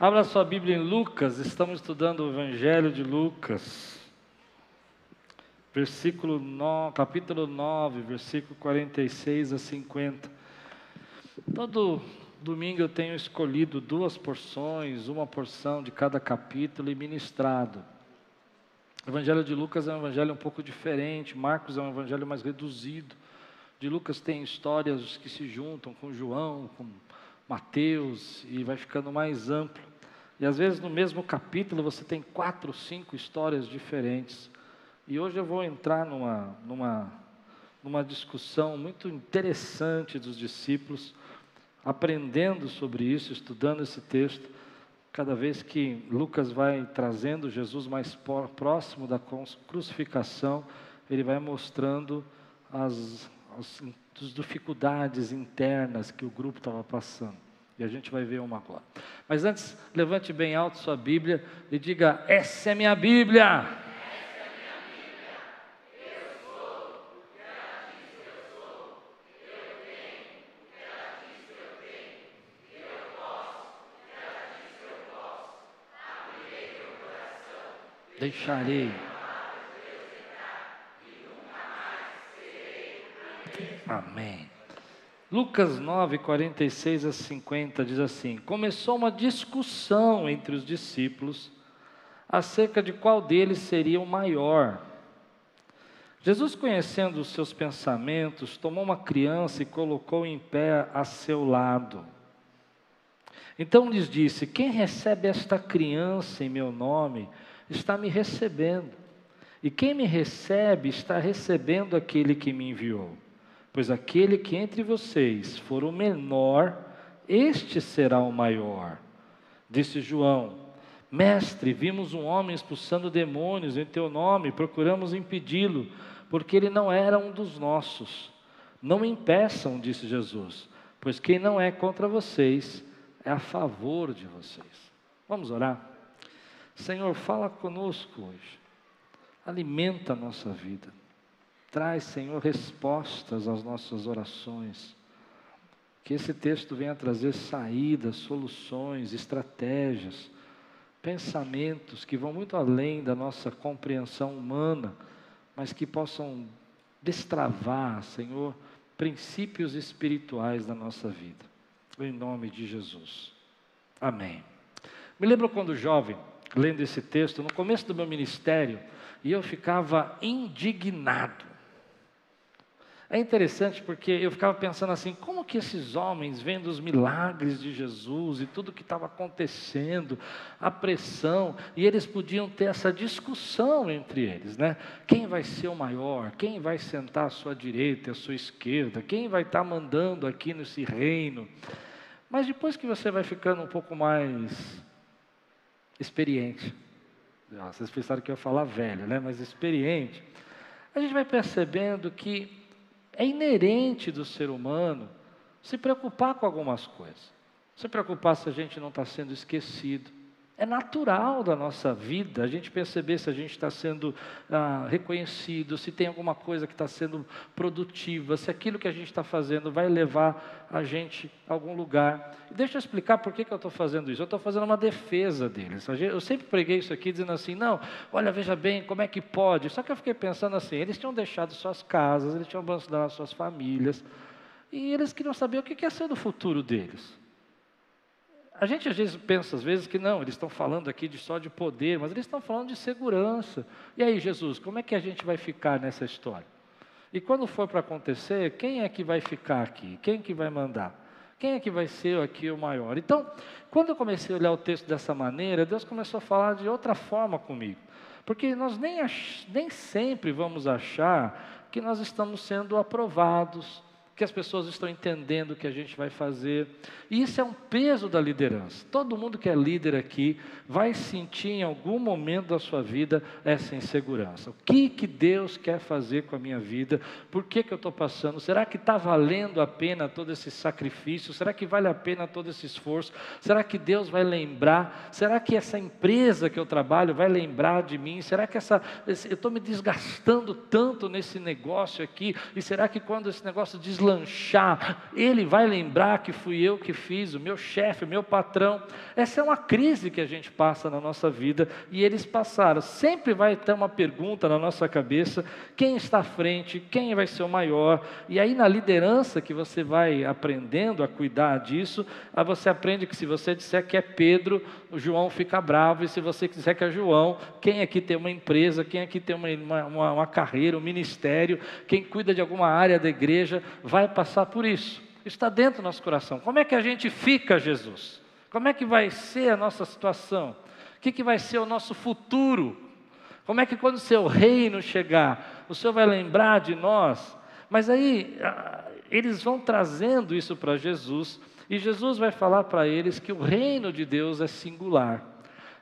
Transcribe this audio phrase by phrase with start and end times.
[0.00, 3.98] Abra sua Bíblia em Lucas, estamos estudando o Evangelho de Lucas.
[5.74, 10.30] Versículo 9, capítulo 9, versículo 46 a 50.
[11.52, 12.00] Todo
[12.40, 17.84] domingo eu tenho escolhido duas porções, uma porção de cada capítulo e ministrado.
[19.04, 22.40] O Evangelho de Lucas é um evangelho um pouco diferente, Marcos é um evangelho mais
[22.40, 23.16] reduzido.
[23.80, 26.86] De Lucas tem histórias que se juntam com João, com
[27.48, 29.87] Mateus e vai ficando mais amplo.
[30.40, 34.50] E às vezes no mesmo capítulo você tem quatro, cinco histórias diferentes.
[35.06, 37.12] E hoje eu vou entrar numa, numa,
[37.82, 41.14] numa discussão muito interessante dos discípulos,
[41.84, 44.48] aprendendo sobre isso, estudando esse texto.
[45.12, 48.16] Cada vez que Lucas vai trazendo Jesus mais
[48.54, 49.18] próximo da
[49.66, 50.64] crucificação,
[51.10, 52.24] ele vai mostrando
[52.70, 53.82] as, as
[54.20, 57.47] das dificuldades internas que o grupo estava passando.
[57.78, 58.82] E a gente vai ver uma agora.
[59.28, 63.66] Mas antes, levante bem alto sua Bíblia e diga: Essa é minha Bíblia.
[78.18, 78.90] Deixarei
[83.88, 84.47] Amém.
[85.30, 91.52] Lucas 9, 46 a 50 diz assim: Começou uma discussão entre os discípulos
[92.26, 94.82] acerca de qual deles seria o maior.
[96.22, 102.04] Jesus, conhecendo os seus pensamentos, tomou uma criança e colocou em pé a seu lado.
[103.58, 107.28] Então lhes disse: Quem recebe esta criança em meu nome,
[107.68, 108.92] está me recebendo.
[109.62, 113.14] E quem me recebe, está recebendo aquele que me enviou.
[113.72, 116.76] Pois aquele que entre vocês for o menor,
[117.28, 118.98] este será o maior.
[119.68, 120.68] Disse João:
[121.10, 125.86] Mestre, vimos um homem expulsando demônios em teu nome, procuramos impedi-lo,
[126.28, 128.32] porque ele não era um dos nossos.
[128.80, 130.68] Não impeçam, disse Jesus,
[131.00, 132.84] pois quem não é contra vocês
[133.24, 134.92] é a favor de vocês.
[135.28, 135.84] Vamos orar?
[136.74, 138.60] Senhor, fala conosco hoje,
[139.44, 140.92] alimenta a nossa vida.
[141.78, 144.96] Traz, Senhor, respostas às nossas orações.
[146.02, 150.28] Que esse texto venha trazer saídas, soluções, estratégias,
[151.00, 154.92] pensamentos que vão muito além da nossa compreensão humana,
[155.54, 156.48] mas que possam
[157.00, 158.56] destravar, Senhor,
[158.96, 161.46] princípios espirituais da nossa vida.
[162.00, 163.30] Em nome de Jesus.
[164.00, 164.42] Amém.
[165.16, 166.16] Me lembro quando jovem,
[166.56, 168.80] lendo esse texto, no começo do meu ministério,
[169.22, 171.46] e eu ficava indignado
[173.10, 177.72] é interessante porque eu ficava pensando assim: como que esses homens, vendo os milagres de
[177.72, 180.18] Jesus e tudo que estava acontecendo,
[180.60, 184.76] a pressão, e eles podiam ter essa discussão entre eles, né?
[185.06, 186.32] Quem vai ser o maior?
[186.32, 189.00] Quem vai sentar à sua direita e à sua esquerda?
[189.00, 191.48] Quem vai estar mandando aqui nesse reino?
[192.28, 194.84] Mas depois que você vai ficando um pouco mais
[195.98, 196.74] experiente,
[197.72, 199.18] vocês pensaram que eu ia falar velho, né?
[199.18, 200.22] Mas experiente,
[200.94, 202.57] a gente vai percebendo que
[203.18, 205.08] é inerente do ser humano
[205.60, 207.32] se preocupar com algumas coisas.
[207.74, 210.08] Se preocupar se a gente não está sendo esquecido.
[210.60, 214.12] É natural da nossa vida a gente perceber se a gente está sendo
[214.50, 217.24] ah, reconhecido, se tem alguma coisa que está sendo
[217.54, 222.34] produtiva, se aquilo que a gente está fazendo vai levar a gente a algum lugar.
[222.50, 224.20] Deixa eu explicar por que, que eu estou fazendo isso.
[224.20, 225.86] Eu estou fazendo uma defesa deles.
[225.86, 227.78] Eu sempre preguei isso aqui dizendo assim: não,
[228.12, 229.70] olha, veja bem, como é que pode?
[229.70, 233.32] Só que eu fiquei pensando assim: eles tinham deixado suas casas, eles tinham abandonado suas
[233.32, 234.04] famílias,
[234.72, 237.16] e eles queriam saber o que ia ser do futuro deles.
[238.60, 241.38] A gente às vezes pensa, às vezes, que não, eles estão falando aqui de só
[241.38, 243.64] de poder, mas eles estão falando de segurança.
[243.96, 246.46] E aí, Jesus, como é que a gente vai ficar nessa história?
[247.12, 249.98] E quando for para acontecer, quem é que vai ficar aqui?
[250.02, 251.06] Quem é que vai mandar?
[251.38, 252.98] Quem é que vai ser aqui o maior?
[252.98, 253.24] Então,
[253.70, 256.96] quando eu comecei a olhar o texto dessa maneira, Deus começou a falar de outra
[256.96, 257.78] forma comigo.
[258.26, 258.98] Porque nós nem,
[259.48, 263.82] nem sempre vamos achar que nós estamos sendo aprovados,
[264.18, 266.66] que as pessoas estão entendendo o que a gente vai fazer.
[267.08, 268.84] E isso é um peso da liderança.
[268.90, 273.76] Todo mundo que é líder aqui vai sentir em algum momento da sua vida essa
[273.76, 274.50] insegurança.
[274.50, 277.00] O que, que Deus quer fazer com a minha vida?
[277.30, 278.40] Por que, que eu estou passando?
[278.40, 281.32] Será que está valendo a pena todo esse sacrifício?
[281.32, 283.12] Será que vale a pena todo esse esforço?
[283.40, 285.10] Será que Deus vai lembrar?
[285.12, 288.20] Será que essa empresa que eu trabalho vai lembrar de mim?
[288.20, 292.34] Será que essa, eu estou me desgastando tanto nesse negócio aqui?
[292.56, 296.92] E será que quando esse negócio deslanchar, deslanchar, ele vai lembrar que fui eu que
[296.92, 298.82] fiz, o meu chefe, o meu patrão.
[299.14, 302.80] Essa é uma crise que a gente passa na nossa vida e eles passaram.
[302.80, 305.44] Sempre vai ter uma pergunta na nossa cabeça:
[305.76, 308.04] quem está à frente, quem vai ser o maior?
[308.28, 313.16] E aí, na liderança que você vai aprendendo a cuidar disso, aí você aprende que
[313.16, 316.84] se você disser que é Pedro, o João fica bravo, e se você disser que
[316.84, 319.48] é João, quem aqui tem uma empresa, quem aqui tem uma,
[319.84, 324.64] uma, uma carreira, um ministério, quem cuida de alguma área da igreja, vai passar por
[324.64, 325.02] isso.
[325.24, 326.38] Está dentro do nosso coração.
[326.38, 328.22] Como é que a gente fica, Jesus?
[328.50, 330.54] Como é que vai ser a nossa situação?
[330.96, 332.76] O que, que vai ser o nosso futuro?
[333.44, 337.36] Como é que quando o seu reino chegar, o Senhor vai lembrar de nós?
[337.70, 338.38] Mas aí
[339.10, 343.92] eles vão trazendo isso para Jesus, e Jesus vai falar para eles que o reino
[343.92, 345.24] de Deus é singular,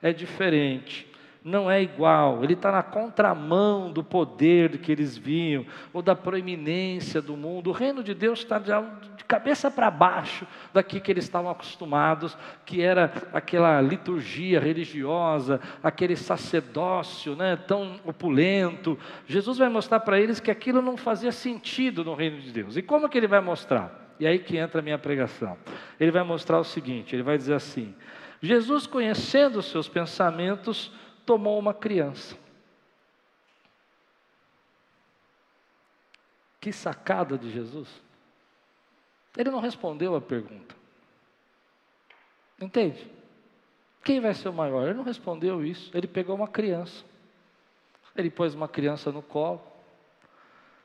[0.00, 1.08] é diferente
[1.46, 7.22] não é igual, ele está na contramão do poder que eles viam, ou da proeminência
[7.22, 7.70] do mundo.
[7.70, 8.72] O reino de Deus está de
[9.28, 10.44] cabeça para baixo
[10.74, 18.98] daqui que eles estavam acostumados, que era aquela liturgia religiosa, aquele sacerdócio né, tão opulento.
[19.24, 22.76] Jesus vai mostrar para eles que aquilo não fazia sentido no reino de Deus.
[22.76, 24.16] E como que ele vai mostrar?
[24.18, 25.56] E aí que entra a minha pregação.
[26.00, 27.94] Ele vai mostrar o seguinte: ele vai dizer assim.
[28.42, 30.92] Jesus, conhecendo os seus pensamentos,
[31.26, 32.36] tomou uma criança.
[36.60, 37.88] Que sacada de Jesus.
[39.36, 40.74] Ele não respondeu a pergunta.
[42.60, 43.10] Entende?
[44.02, 44.84] Quem vai ser o maior?
[44.86, 45.90] Ele não respondeu isso.
[45.94, 47.04] Ele pegou uma criança.
[48.14, 49.60] Ele pôs uma criança no colo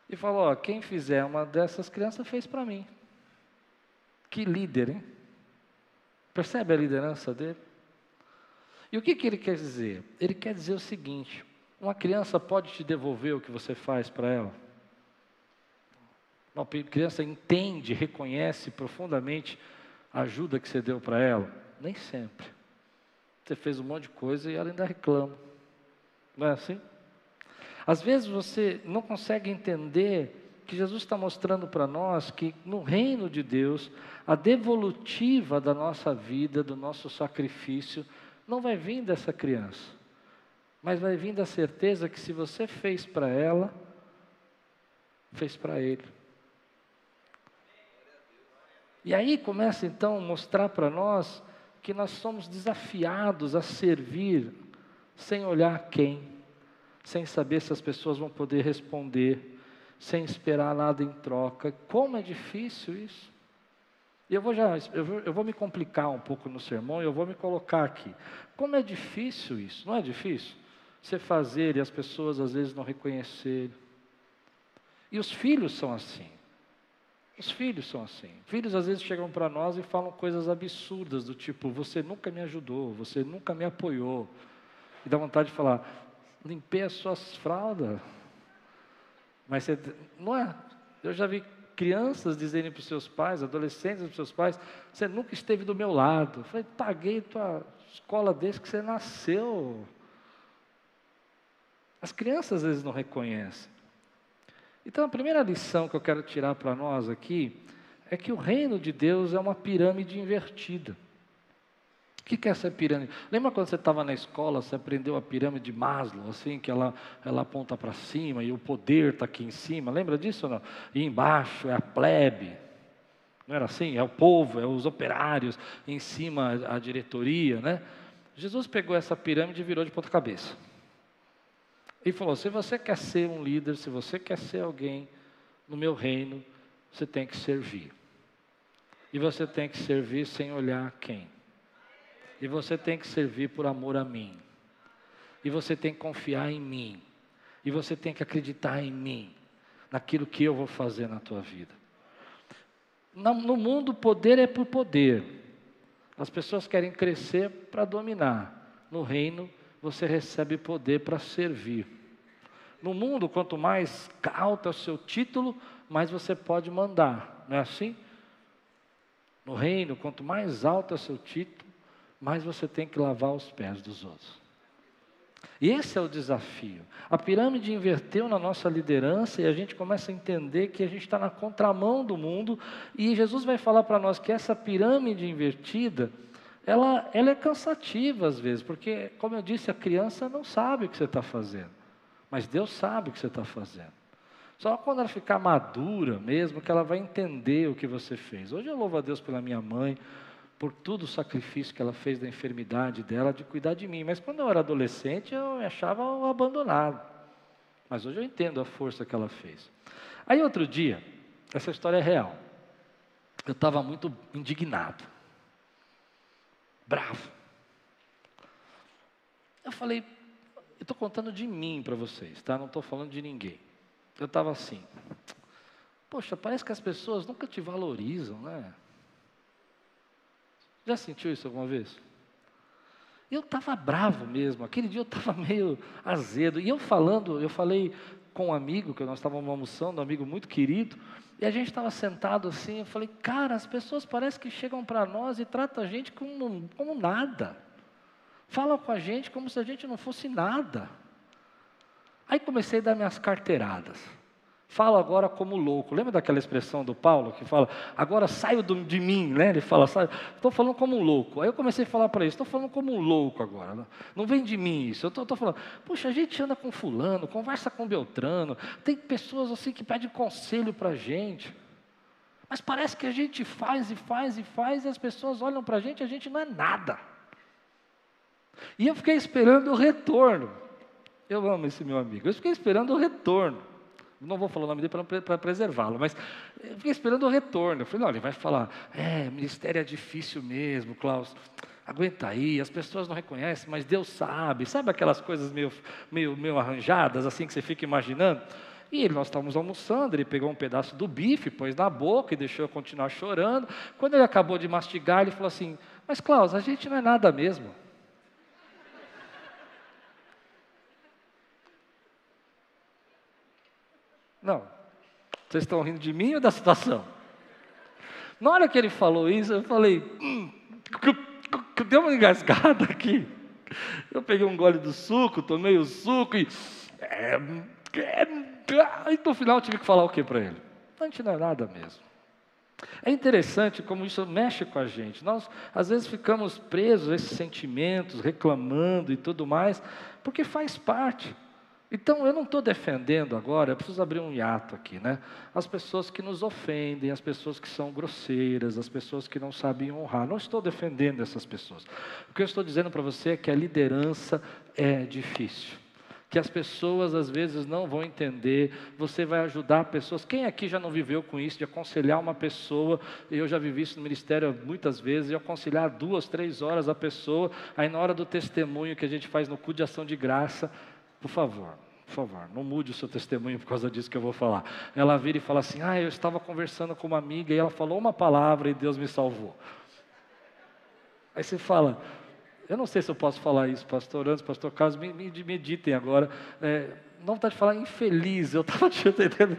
[0.09, 2.85] e falou: ó, quem fizer uma dessas crianças fez para mim.
[4.29, 5.03] Que líder, hein?
[6.33, 7.57] Percebe a liderança dele?
[8.91, 10.03] E o que, que ele quer dizer?
[10.19, 11.45] Ele quer dizer o seguinte:
[11.79, 14.53] uma criança pode te devolver o que você faz para ela?
[16.53, 19.57] Uma criança entende, reconhece profundamente
[20.13, 21.49] a ajuda que você deu para ela?
[21.79, 22.45] Nem sempre.
[23.43, 25.35] Você fez um monte de coisa e ela ainda reclama.
[26.35, 26.79] Não é assim?
[27.88, 33.29] Às vezes você não consegue entender que Jesus está mostrando para nós que no reino
[33.29, 33.89] de Deus,
[34.25, 38.05] a devolutiva da nossa vida, do nosso sacrifício,
[38.51, 39.95] não vai vir dessa criança,
[40.83, 43.74] mas vai vir da certeza que se você fez para ela,
[45.31, 46.03] fez para ele.
[49.06, 51.42] E aí começa então a mostrar para nós
[51.81, 54.53] que nós somos desafiados a servir
[55.15, 56.21] sem olhar quem,
[57.06, 59.57] sem saber se as pessoas vão poder responder,
[59.98, 61.71] sem esperar nada em troca.
[61.88, 63.31] Como é difícil isso.
[64.31, 67.06] E eu vou já, eu vou, eu vou me complicar um pouco no sermão e
[67.06, 68.16] eu vou me colocar aqui.
[68.56, 70.56] Como é difícil isso, não é difícil?
[71.01, 73.74] Você fazer e as pessoas às vezes não reconhecerem.
[75.12, 76.30] E os filhos são assim.
[77.38, 78.31] Os filhos são assim.
[78.45, 82.39] Filhos às vezes chegam para nós e falam coisas absurdas, do tipo: Você nunca me
[82.39, 84.30] ajudou, você nunca me apoiou.
[85.06, 85.86] E dá vontade de falar:
[86.45, 88.00] Limpei as suas fraldas.
[89.45, 89.77] Mas você,
[90.18, 90.56] não é?
[91.04, 91.44] Eu já vi
[91.81, 94.60] crianças dizerem para os seus pais, adolescentes para os seus pais,
[94.94, 96.42] você nunca esteve do meu lado.
[96.42, 99.83] Eu falei, paguei tua escola desde que você nasceu.
[102.00, 103.68] As crianças às vezes não reconhecem.
[104.86, 107.60] Então a primeira lição que eu quero tirar para nós aqui
[108.12, 110.95] é que o reino de Deus é uma pirâmide invertida.
[112.21, 113.12] O que é essa pirâmide?
[113.31, 116.93] Lembra quando você estava na escola, você aprendeu a pirâmide de Maslow, assim, que ela,
[117.25, 119.91] ela aponta para cima e o poder está aqui em cima?
[119.91, 120.62] Lembra disso ou não?
[120.93, 122.55] E embaixo é a plebe.
[123.48, 123.98] Não era assim?
[123.98, 125.57] É o povo, é os operários,
[125.88, 127.81] em cima a diretoria, né?
[128.36, 130.55] Jesus pegou essa pirâmide e virou de ponta cabeça.
[132.05, 135.07] E falou: se você quer ser um líder, se você quer ser alguém
[135.67, 136.43] no meu reino,
[136.91, 137.91] você tem que servir.
[139.12, 141.27] E você tem que servir sem olhar quem.
[142.41, 144.38] E você tem que servir por amor a mim.
[145.43, 147.01] E você tem que confiar em mim.
[147.63, 149.31] E você tem que acreditar em mim,
[149.91, 151.74] naquilo que eu vou fazer na tua vida.
[153.13, 155.24] No mundo, poder é por poder.
[156.17, 158.86] As pessoas querem crescer para dominar.
[158.89, 159.50] No reino,
[159.81, 161.86] você recebe poder para servir.
[162.81, 165.55] No mundo, quanto mais alto é o seu título,
[165.88, 167.45] mais você pode mandar.
[167.48, 167.95] Não é assim?
[169.45, 171.71] No reino, quanto mais alto é o seu título,
[172.22, 174.40] mais você tem que lavar os pés dos outros.
[175.60, 176.82] E esse é o desafio.
[177.10, 181.01] A pirâmide inverteu na nossa liderança e a gente começa a entender que a gente
[181.01, 182.60] está na contramão do mundo.
[182.98, 186.12] E Jesus vai falar para nós que essa pirâmide invertida,
[186.66, 190.90] ela, ela é cansativa às vezes, porque, como eu disse, a criança não sabe o
[190.90, 191.72] que você está fazendo,
[192.30, 193.94] mas Deus sabe o que você está fazendo.
[194.58, 198.54] Só quando ela ficar madura mesmo, que ela vai entender o que você fez.
[198.54, 199.98] Hoje eu louvo a Deus pela minha mãe,
[200.62, 204.03] por todo o sacrifício que ela fez da enfermidade dela, de cuidar de mim.
[204.03, 207.01] Mas quando eu era adolescente, eu me achava abandonado.
[207.89, 209.72] Mas hoje eu entendo a força que ela fez.
[210.24, 211.03] Aí outro dia,
[211.51, 212.38] essa história é real.
[213.44, 215.03] Eu estava muito indignado,
[216.86, 217.27] bravo.
[219.63, 220.06] Eu falei,
[220.80, 222.56] eu estou contando de mim para vocês, tá?
[222.56, 223.60] Não estou falando de ninguém.
[224.20, 224.84] Eu estava assim,
[226.08, 228.72] poxa, parece que as pessoas nunca te valorizam, né?
[230.85, 232.00] Já sentiu isso alguma vez?
[233.29, 236.59] Eu estava bravo mesmo, aquele dia eu estava meio azedo.
[236.59, 237.93] E eu falando, eu falei
[238.33, 240.97] com um amigo, que nós estávamos almoçando, um amigo muito querido,
[241.39, 245.05] e a gente estava sentado assim, eu falei, cara, as pessoas parecem que chegam para
[245.05, 247.57] nós e tratam a gente como, como nada.
[248.47, 250.89] Falam com a gente como se a gente não fosse nada.
[252.27, 254.21] Aí comecei a dar minhas carteiradas.
[254.72, 255.94] Falo agora como louco.
[255.94, 259.50] Lembra daquela expressão do Paulo que fala, agora saio do, de mim, né?
[259.50, 261.42] Ele fala, estou falando como um louco.
[261.42, 263.75] Aí eu comecei a falar para ele, estou falando como um louco agora.
[263.75, 265.06] Não, não vem de mim isso.
[265.06, 269.74] Eu estou falando, puxa, a gente anda com fulano, conversa com Beltrano, tem pessoas assim
[269.74, 271.54] que pedem conselho para a gente.
[272.50, 275.78] Mas parece que a gente faz e faz e faz, e as pessoas olham para
[275.78, 276.98] a gente e a gente não é nada.
[278.80, 280.50] E eu fiquei esperando o retorno.
[281.30, 282.30] Eu amo esse meu amigo.
[282.30, 283.71] Eu fiquei esperando o retorno.
[284.22, 286.16] Não vou falar o nome dele para preservá-lo, mas
[286.63, 287.82] eu fiquei esperando o retorno.
[287.82, 291.36] Eu falei, não, ele vai falar, é, ministério é difícil mesmo, Klaus.
[291.88, 294.68] Aguenta aí, as pessoas não reconhecem, mas Deus sabe.
[294.68, 295.72] Sabe aquelas coisas meio,
[296.12, 298.42] meio, meio arranjadas, assim que você fica imaginando?
[298.92, 302.66] E nós estávamos almoçando, ele pegou um pedaço do bife, pôs na boca e deixou
[302.66, 303.68] eu continuar chorando.
[303.98, 307.32] Quando ele acabou de mastigar, ele falou assim: Mas Klaus, a gente não é nada
[307.32, 307.80] mesmo.
[314.41, 314.63] Não.
[315.50, 317.03] Vocês estão rindo de mim ou da situação?
[318.39, 320.51] Na hora que ele falou isso, eu falei, hum,
[321.88, 323.27] deu uma engasgada aqui.
[324.12, 326.48] Eu peguei um gole do suco, tomei o suco e.
[327.00, 327.39] É,
[327.93, 328.27] é,
[329.13, 330.57] e no final eu tive que falar o que para ele?
[331.00, 332.01] A gente não é nada mesmo.
[333.03, 335.24] É interessante como isso mexe com a gente.
[335.24, 339.81] Nós, às vezes, ficamos presos a esses sentimentos, reclamando e tudo mais,
[340.24, 341.36] porque faz parte.
[341.93, 345.19] Então, eu não estou defendendo agora, eu preciso abrir um hiato aqui, né?
[345.53, 349.91] As pessoas que nos ofendem, as pessoas que são grosseiras, as pessoas que não sabem
[349.91, 350.25] honrar.
[350.25, 351.83] Não estou defendendo essas pessoas.
[352.29, 354.41] O que eu estou dizendo para você é que a liderança
[354.77, 355.77] é difícil.
[356.29, 360.24] Que as pessoas às vezes não vão entender, você vai ajudar pessoas.
[360.24, 363.01] Quem aqui já não viveu com isso, de aconselhar uma pessoa?
[363.29, 367.51] Eu já vivi isso no ministério muitas vezes, de aconselhar duas, três horas a pessoa,
[367.75, 370.71] aí na hora do testemunho que a gente faz no cu de ação de graça,
[371.22, 374.34] por favor, por favor, não mude o seu testemunho por causa disso que eu vou
[374.34, 374.63] falar.
[374.96, 377.98] Ela vira e fala assim: Ah, eu estava conversando com uma amiga e ela falou
[377.98, 379.56] uma palavra e Deus me salvou.
[381.34, 382.01] Aí você fala,
[382.68, 385.94] eu não sei se eu posso falar isso, pastor Antes, pastor Carlos, me, me meditem
[385.94, 386.30] agora.
[386.62, 389.58] É, não vontade de falar infeliz, eu estava te entendendo.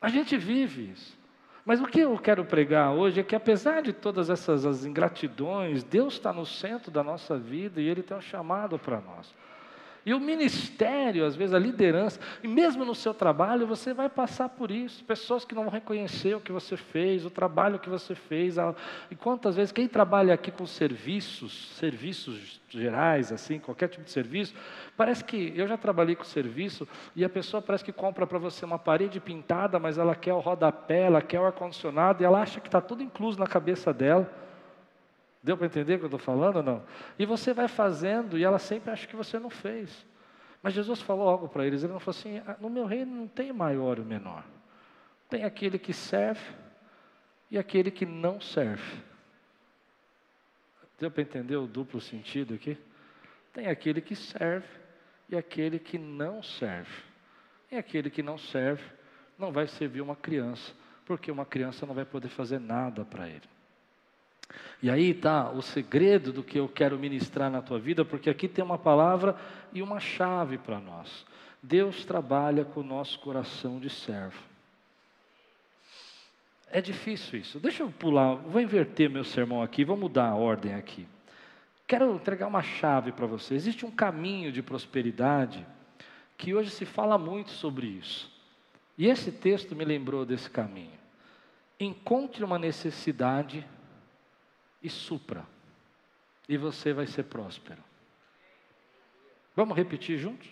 [0.00, 1.21] A gente vive isso.
[1.64, 5.84] Mas o que eu quero pregar hoje é que, apesar de todas essas as ingratidões,
[5.84, 9.32] Deus está no centro da nossa vida e Ele tem um chamado para nós.
[10.04, 14.48] E o ministério, às vezes a liderança, e mesmo no seu trabalho, você vai passar
[14.48, 15.04] por isso.
[15.04, 18.56] Pessoas que não vão reconhecer o que você fez, o trabalho que você fez.
[19.10, 24.54] E quantas vezes, quem trabalha aqui com serviços, serviços gerais, assim, qualquer tipo de serviço,
[24.96, 28.64] parece que eu já trabalhei com serviço e a pessoa parece que compra para você
[28.64, 32.60] uma parede pintada, mas ela quer o rodapé, ela quer o ar-condicionado e ela acha
[32.60, 34.41] que está tudo incluso na cabeça dela.
[35.42, 36.84] Deu para entender o que eu estou falando ou não?
[37.18, 40.06] E você vai fazendo e ela sempre acha que você não fez.
[40.62, 43.26] Mas Jesus falou algo para eles, ele não falou assim, ah, no meu reino não
[43.26, 44.44] tem maior ou menor.
[45.28, 46.40] Tem aquele que serve
[47.50, 49.02] e aquele que não serve.
[50.98, 52.78] Deu para entender o duplo sentido aqui?
[53.52, 54.68] Tem aquele que serve
[55.28, 57.02] e aquele que não serve.
[57.70, 58.84] E aquele que não serve
[59.36, 60.72] não vai servir uma criança,
[61.04, 63.48] porque uma criança não vai poder fazer nada para ele.
[64.82, 68.48] E aí está o segredo do que eu quero ministrar na tua vida, porque aqui
[68.48, 69.36] tem uma palavra
[69.72, 71.24] e uma chave para nós.
[71.62, 74.38] Deus trabalha com o nosso coração de servo.
[76.70, 77.60] É difícil isso.
[77.60, 81.06] Deixa eu pular, vou inverter meu sermão aqui, vou mudar a ordem aqui.
[81.86, 83.54] Quero entregar uma chave para você.
[83.54, 85.66] Existe um caminho de prosperidade
[86.38, 88.32] que hoje se fala muito sobre isso.
[88.96, 90.98] E esse texto me lembrou desse caminho.
[91.78, 93.66] Encontre uma necessidade
[94.82, 95.46] e supra,
[96.48, 97.82] e você vai ser próspero.
[99.54, 100.48] Vamos repetir juntos?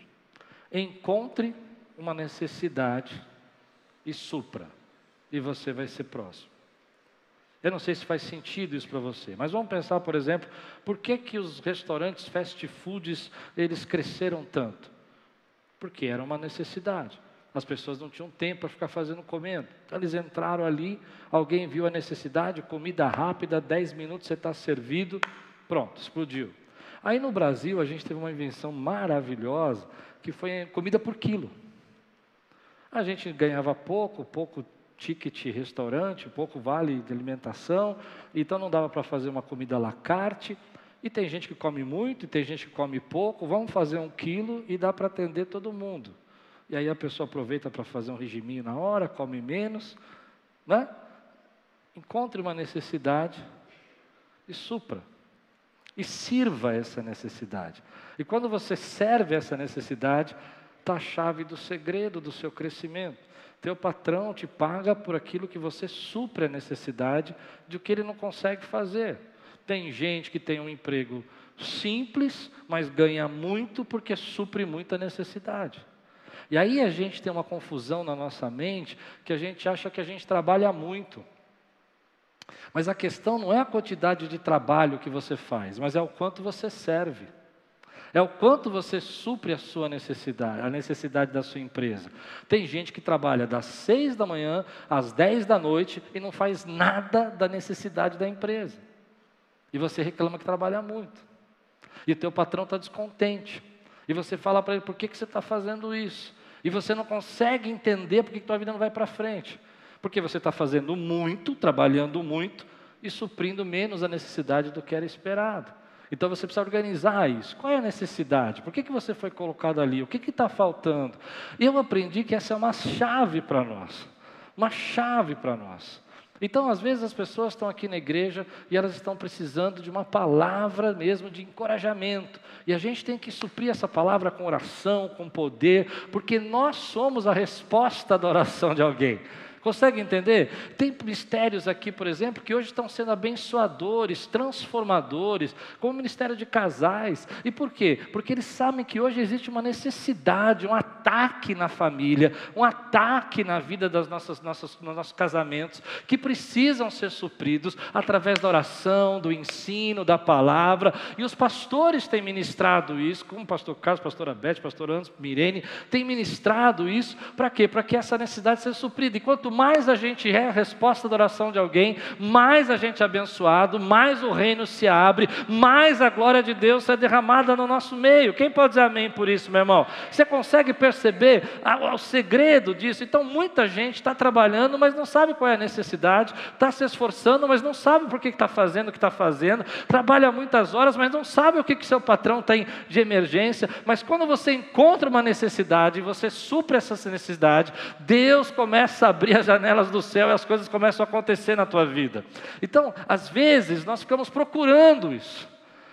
[0.70, 1.54] Encontre
[1.96, 3.20] uma necessidade
[4.04, 4.68] e supra,
[5.32, 6.50] e você vai ser próximo.
[7.62, 10.48] Eu não sei se faz sentido isso para você, mas vamos pensar, por exemplo,
[10.84, 14.90] por que, que os restaurantes fast foods eles cresceram tanto?
[15.78, 17.20] Porque era uma necessidade.
[17.52, 19.68] As pessoas não tinham tempo para ficar fazendo comendo.
[19.84, 25.20] Então eles entraram ali, alguém viu a necessidade, comida rápida, 10 minutos você está servido,
[25.68, 26.50] pronto, explodiu.
[27.02, 29.86] Aí no Brasil a gente teve uma invenção maravilhosa
[30.22, 31.50] que foi comida por quilo.
[32.92, 34.64] A gente ganhava pouco, pouco
[34.96, 37.96] ticket restaurante, pouco vale de alimentação,
[38.34, 40.56] então não dava para fazer uma comida à la carte.
[41.02, 43.46] E tem gente que come muito, e tem gente que come pouco.
[43.46, 46.10] Vamos fazer um quilo e dá para atender todo mundo.
[46.70, 49.98] E aí a pessoa aproveita para fazer um regiminho na hora, come menos,
[50.64, 50.88] né?
[51.96, 53.44] Encontre uma necessidade
[54.46, 55.02] e supra.
[55.96, 57.82] E sirva essa necessidade.
[58.16, 60.36] E quando você serve essa necessidade,
[60.78, 63.18] está a chave do segredo do seu crescimento.
[63.60, 67.34] Teu patrão te paga por aquilo que você supre a necessidade
[67.66, 69.18] de o que ele não consegue fazer.
[69.66, 71.24] Tem gente que tem um emprego
[71.58, 75.84] simples, mas ganha muito porque supre muita necessidade.
[76.50, 80.00] E aí a gente tem uma confusão na nossa mente que a gente acha que
[80.00, 81.24] a gente trabalha muito.
[82.72, 86.08] Mas a questão não é a quantidade de trabalho que você faz, mas é o
[86.08, 87.26] quanto você serve.
[88.12, 92.10] É o quanto você supre a sua necessidade, a necessidade da sua empresa.
[92.48, 96.64] Tem gente que trabalha das seis da manhã às dez da noite e não faz
[96.64, 98.80] nada da necessidade da empresa.
[99.72, 101.24] E você reclama que trabalha muito.
[102.04, 103.62] E o teu patrão está descontente.
[104.08, 106.34] E você fala para ele, por que, que você está fazendo isso?
[106.62, 109.58] E você não consegue entender por que, que tua vida não vai para frente.
[110.02, 112.66] Porque você está fazendo muito, trabalhando muito
[113.02, 115.72] e suprindo menos a necessidade do que era esperado.
[116.12, 117.56] Então você precisa organizar isso.
[117.56, 118.62] Qual é a necessidade?
[118.62, 120.02] Por que, que você foi colocado ali?
[120.02, 121.16] O que está faltando?
[121.58, 124.08] Eu aprendi que essa é uma chave para nós.
[124.56, 126.02] Uma chave para nós.
[126.40, 130.04] Então, às vezes, as pessoas estão aqui na igreja e elas estão precisando de uma
[130.04, 132.40] palavra mesmo de encorajamento.
[132.66, 137.26] E a gente tem que suprir essa palavra com oração, com poder, porque nós somos
[137.26, 139.20] a resposta da oração de alguém.
[139.60, 140.74] Consegue entender?
[140.78, 146.46] Tem mistérios aqui, por exemplo, que hoje estão sendo abençoadores, transformadores, como o ministério de
[146.46, 147.28] casais.
[147.44, 147.98] E por quê?
[148.10, 153.58] Porque eles sabem que hoje existe uma necessidade, um ataque na família, um ataque na
[153.58, 159.30] vida das nossas, nossas, dos nossos casamentos, que precisam ser supridos através da oração, do
[159.30, 160.94] ensino, da palavra.
[161.18, 165.64] E os pastores têm ministrado isso, como o pastor Carlos, pastora Beth, pastor Anderson, Mirene,
[165.90, 167.68] têm ministrado isso, para quê?
[167.68, 169.18] Para que essa necessidade seja suprida.
[169.18, 173.02] E quanto mais a gente é a resposta da oração de alguém, mais a gente
[173.02, 177.66] é abençoado, mais o reino se abre, mais a glória de Deus é derramada no
[177.66, 178.32] nosso meio.
[178.32, 179.86] Quem pode dizer amém por isso, meu irmão?
[180.10, 181.42] Você consegue perceber
[181.92, 183.02] o segredo disso?
[183.02, 187.48] Então, muita gente está trabalhando, mas não sabe qual é a necessidade, está se esforçando,
[187.48, 191.10] mas não sabe por que está fazendo o que está fazendo, trabalha muitas horas, mas
[191.10, 193.68] não sabe o que, que seu patrão tem de emergência.
[193.84, 199.39] Mas quando você encontra uma necessidade e você supre essa necessidade, Deus começa a abrir
[199.40, 202.24] as janelas do céu e as coisas começam a acontecer na tua vida.
[202.62, 205.48] Então, às vezes, nós ficamos procurando isso.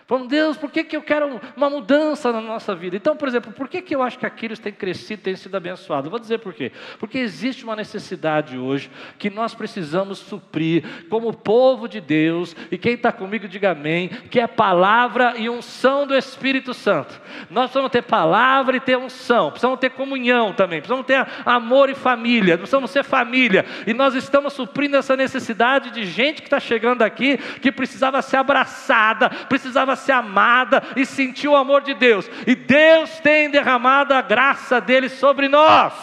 [0.07, 2.95] Falando, Deus, por que, que eu quero uma mudança na nossa vida?
[2.95, 6.07] Então, por exemplo, por que, que eu acho que Aquiles tem crescido, tem sido abençoado?
[6.07, 6.71] Eu vou dizer por quê.
[6.97, 8.89] Porque existe uma necessidade hoje
[9.19, 14.39] que nós precisamos suprir como povo de Deus, e quem está comigo, diga amém, que
[14.39, 17.21] é palavra e unção do Espírito Santo.
[17.49, 21.95] Nós precisamos ter palavra e ter unção, precisamos ter comunhão também, precisamos ter amor e
[21.95, 27.01] família, precisamos ser família, e nós estamos suprindo essa necessidade de gente que está chegando
[27.01, 32.29] aqui, que precisava ser abraçada, precisava ser amada e sentir o amor de Deus.
[32.45, 35.93] E Deus tem derramado a graça dele sobre nós.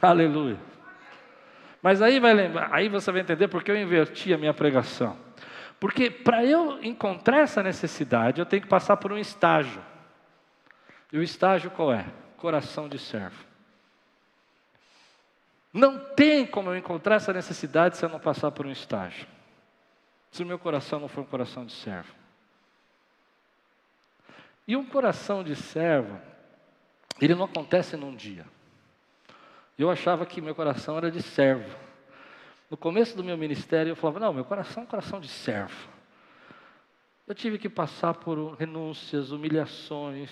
[0.00, 0.58] Aleluia.
[1.82, 5.16] Mas aí vai lembrar, aí você vai entender porque eu inverti a minha pregação.
[5.80, 9.82] Porque para eu encontrar essa necessidade, eu tenho que passar por um estágio.
[11.12, 12.06] E o estágio qual é?
[12.36, 13.44] Coração de servo.
[15.72, 19.26] Não tem como eu encontrar essa necessidade se eu não passar por um estágio
[20.32, 22.14] se o meu coração não for um coração de servo.
[24.66, 26.18] E um coração de servo,
[27.20, 28.46] ele não acontece num dia.
[29.78, 31.68] Eu achava que meu coração era de servo.
[32.70, 35.90] No começo do meu ministério, eu falava: não, meu coração é um coração de servo.
[37.26, 40.30] Eu tive que passar por renúncias, humilhações,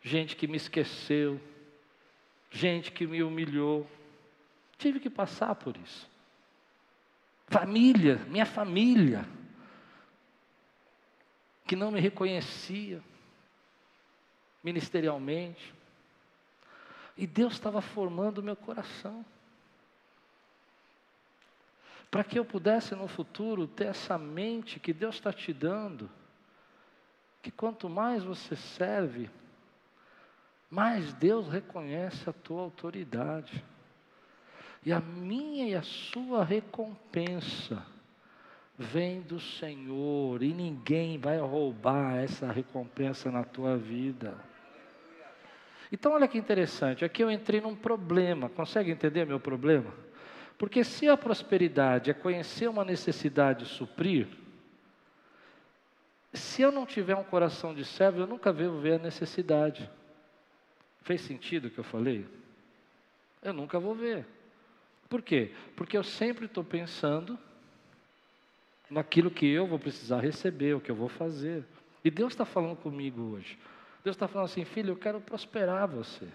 [0.00, 1.40] gente que me esqueceu,
[2.50, 3.84] gente que me humilhou.
[4.78, 6.11] Tive que passar por isso.
[7.52, 9.26] Família, minha família,
[11.66, 13.02] que não me reconhecia
[14.64, 15.74] ministerialmente.
[17.16, 19.24] E Deus estava formando o meu coração.
[22.10, 26.10] Para que eu pudesse no futuro ter essa mente que Deus está te dando,
[27.42, 29.30] que quanto mais você serve,
[30.70, 33.62] mais Deus reconhece a tua autoridade.
[34.84, 37.84] E a minha e a sua recompensa
[38.76, 44.34] vem do Senhor, e ninguém vai roubar essa recompensa na tua vida.
[45.90, 49.92] Então, olha que interessante, aqui eu entrei num problema, consegue entender meu problema?
[50.58, 54.26] Porque se a prosperidade é conhecer uma necessidade e suprir,
[56.32, 59.88] se eu não tiver um coração de servo, eu nunca vou ver a necessidade.
[61.02, 62.26] Fez sentido o que eu falei?
[63.42, 64.24] Eu nunca vou ver.
[65.12, 65.50] Por quê?
[65.76, 67.38] Porque eu sempre estou pensando
[68.88, 71.66] naquilo que eu vou precisar receber, o que eu vou fazer.
[72.02, 73.58] E Deus está falando comigo hoje.
[74.02, 76.26] Deus está falando assim, filho, eu quero prosperar você.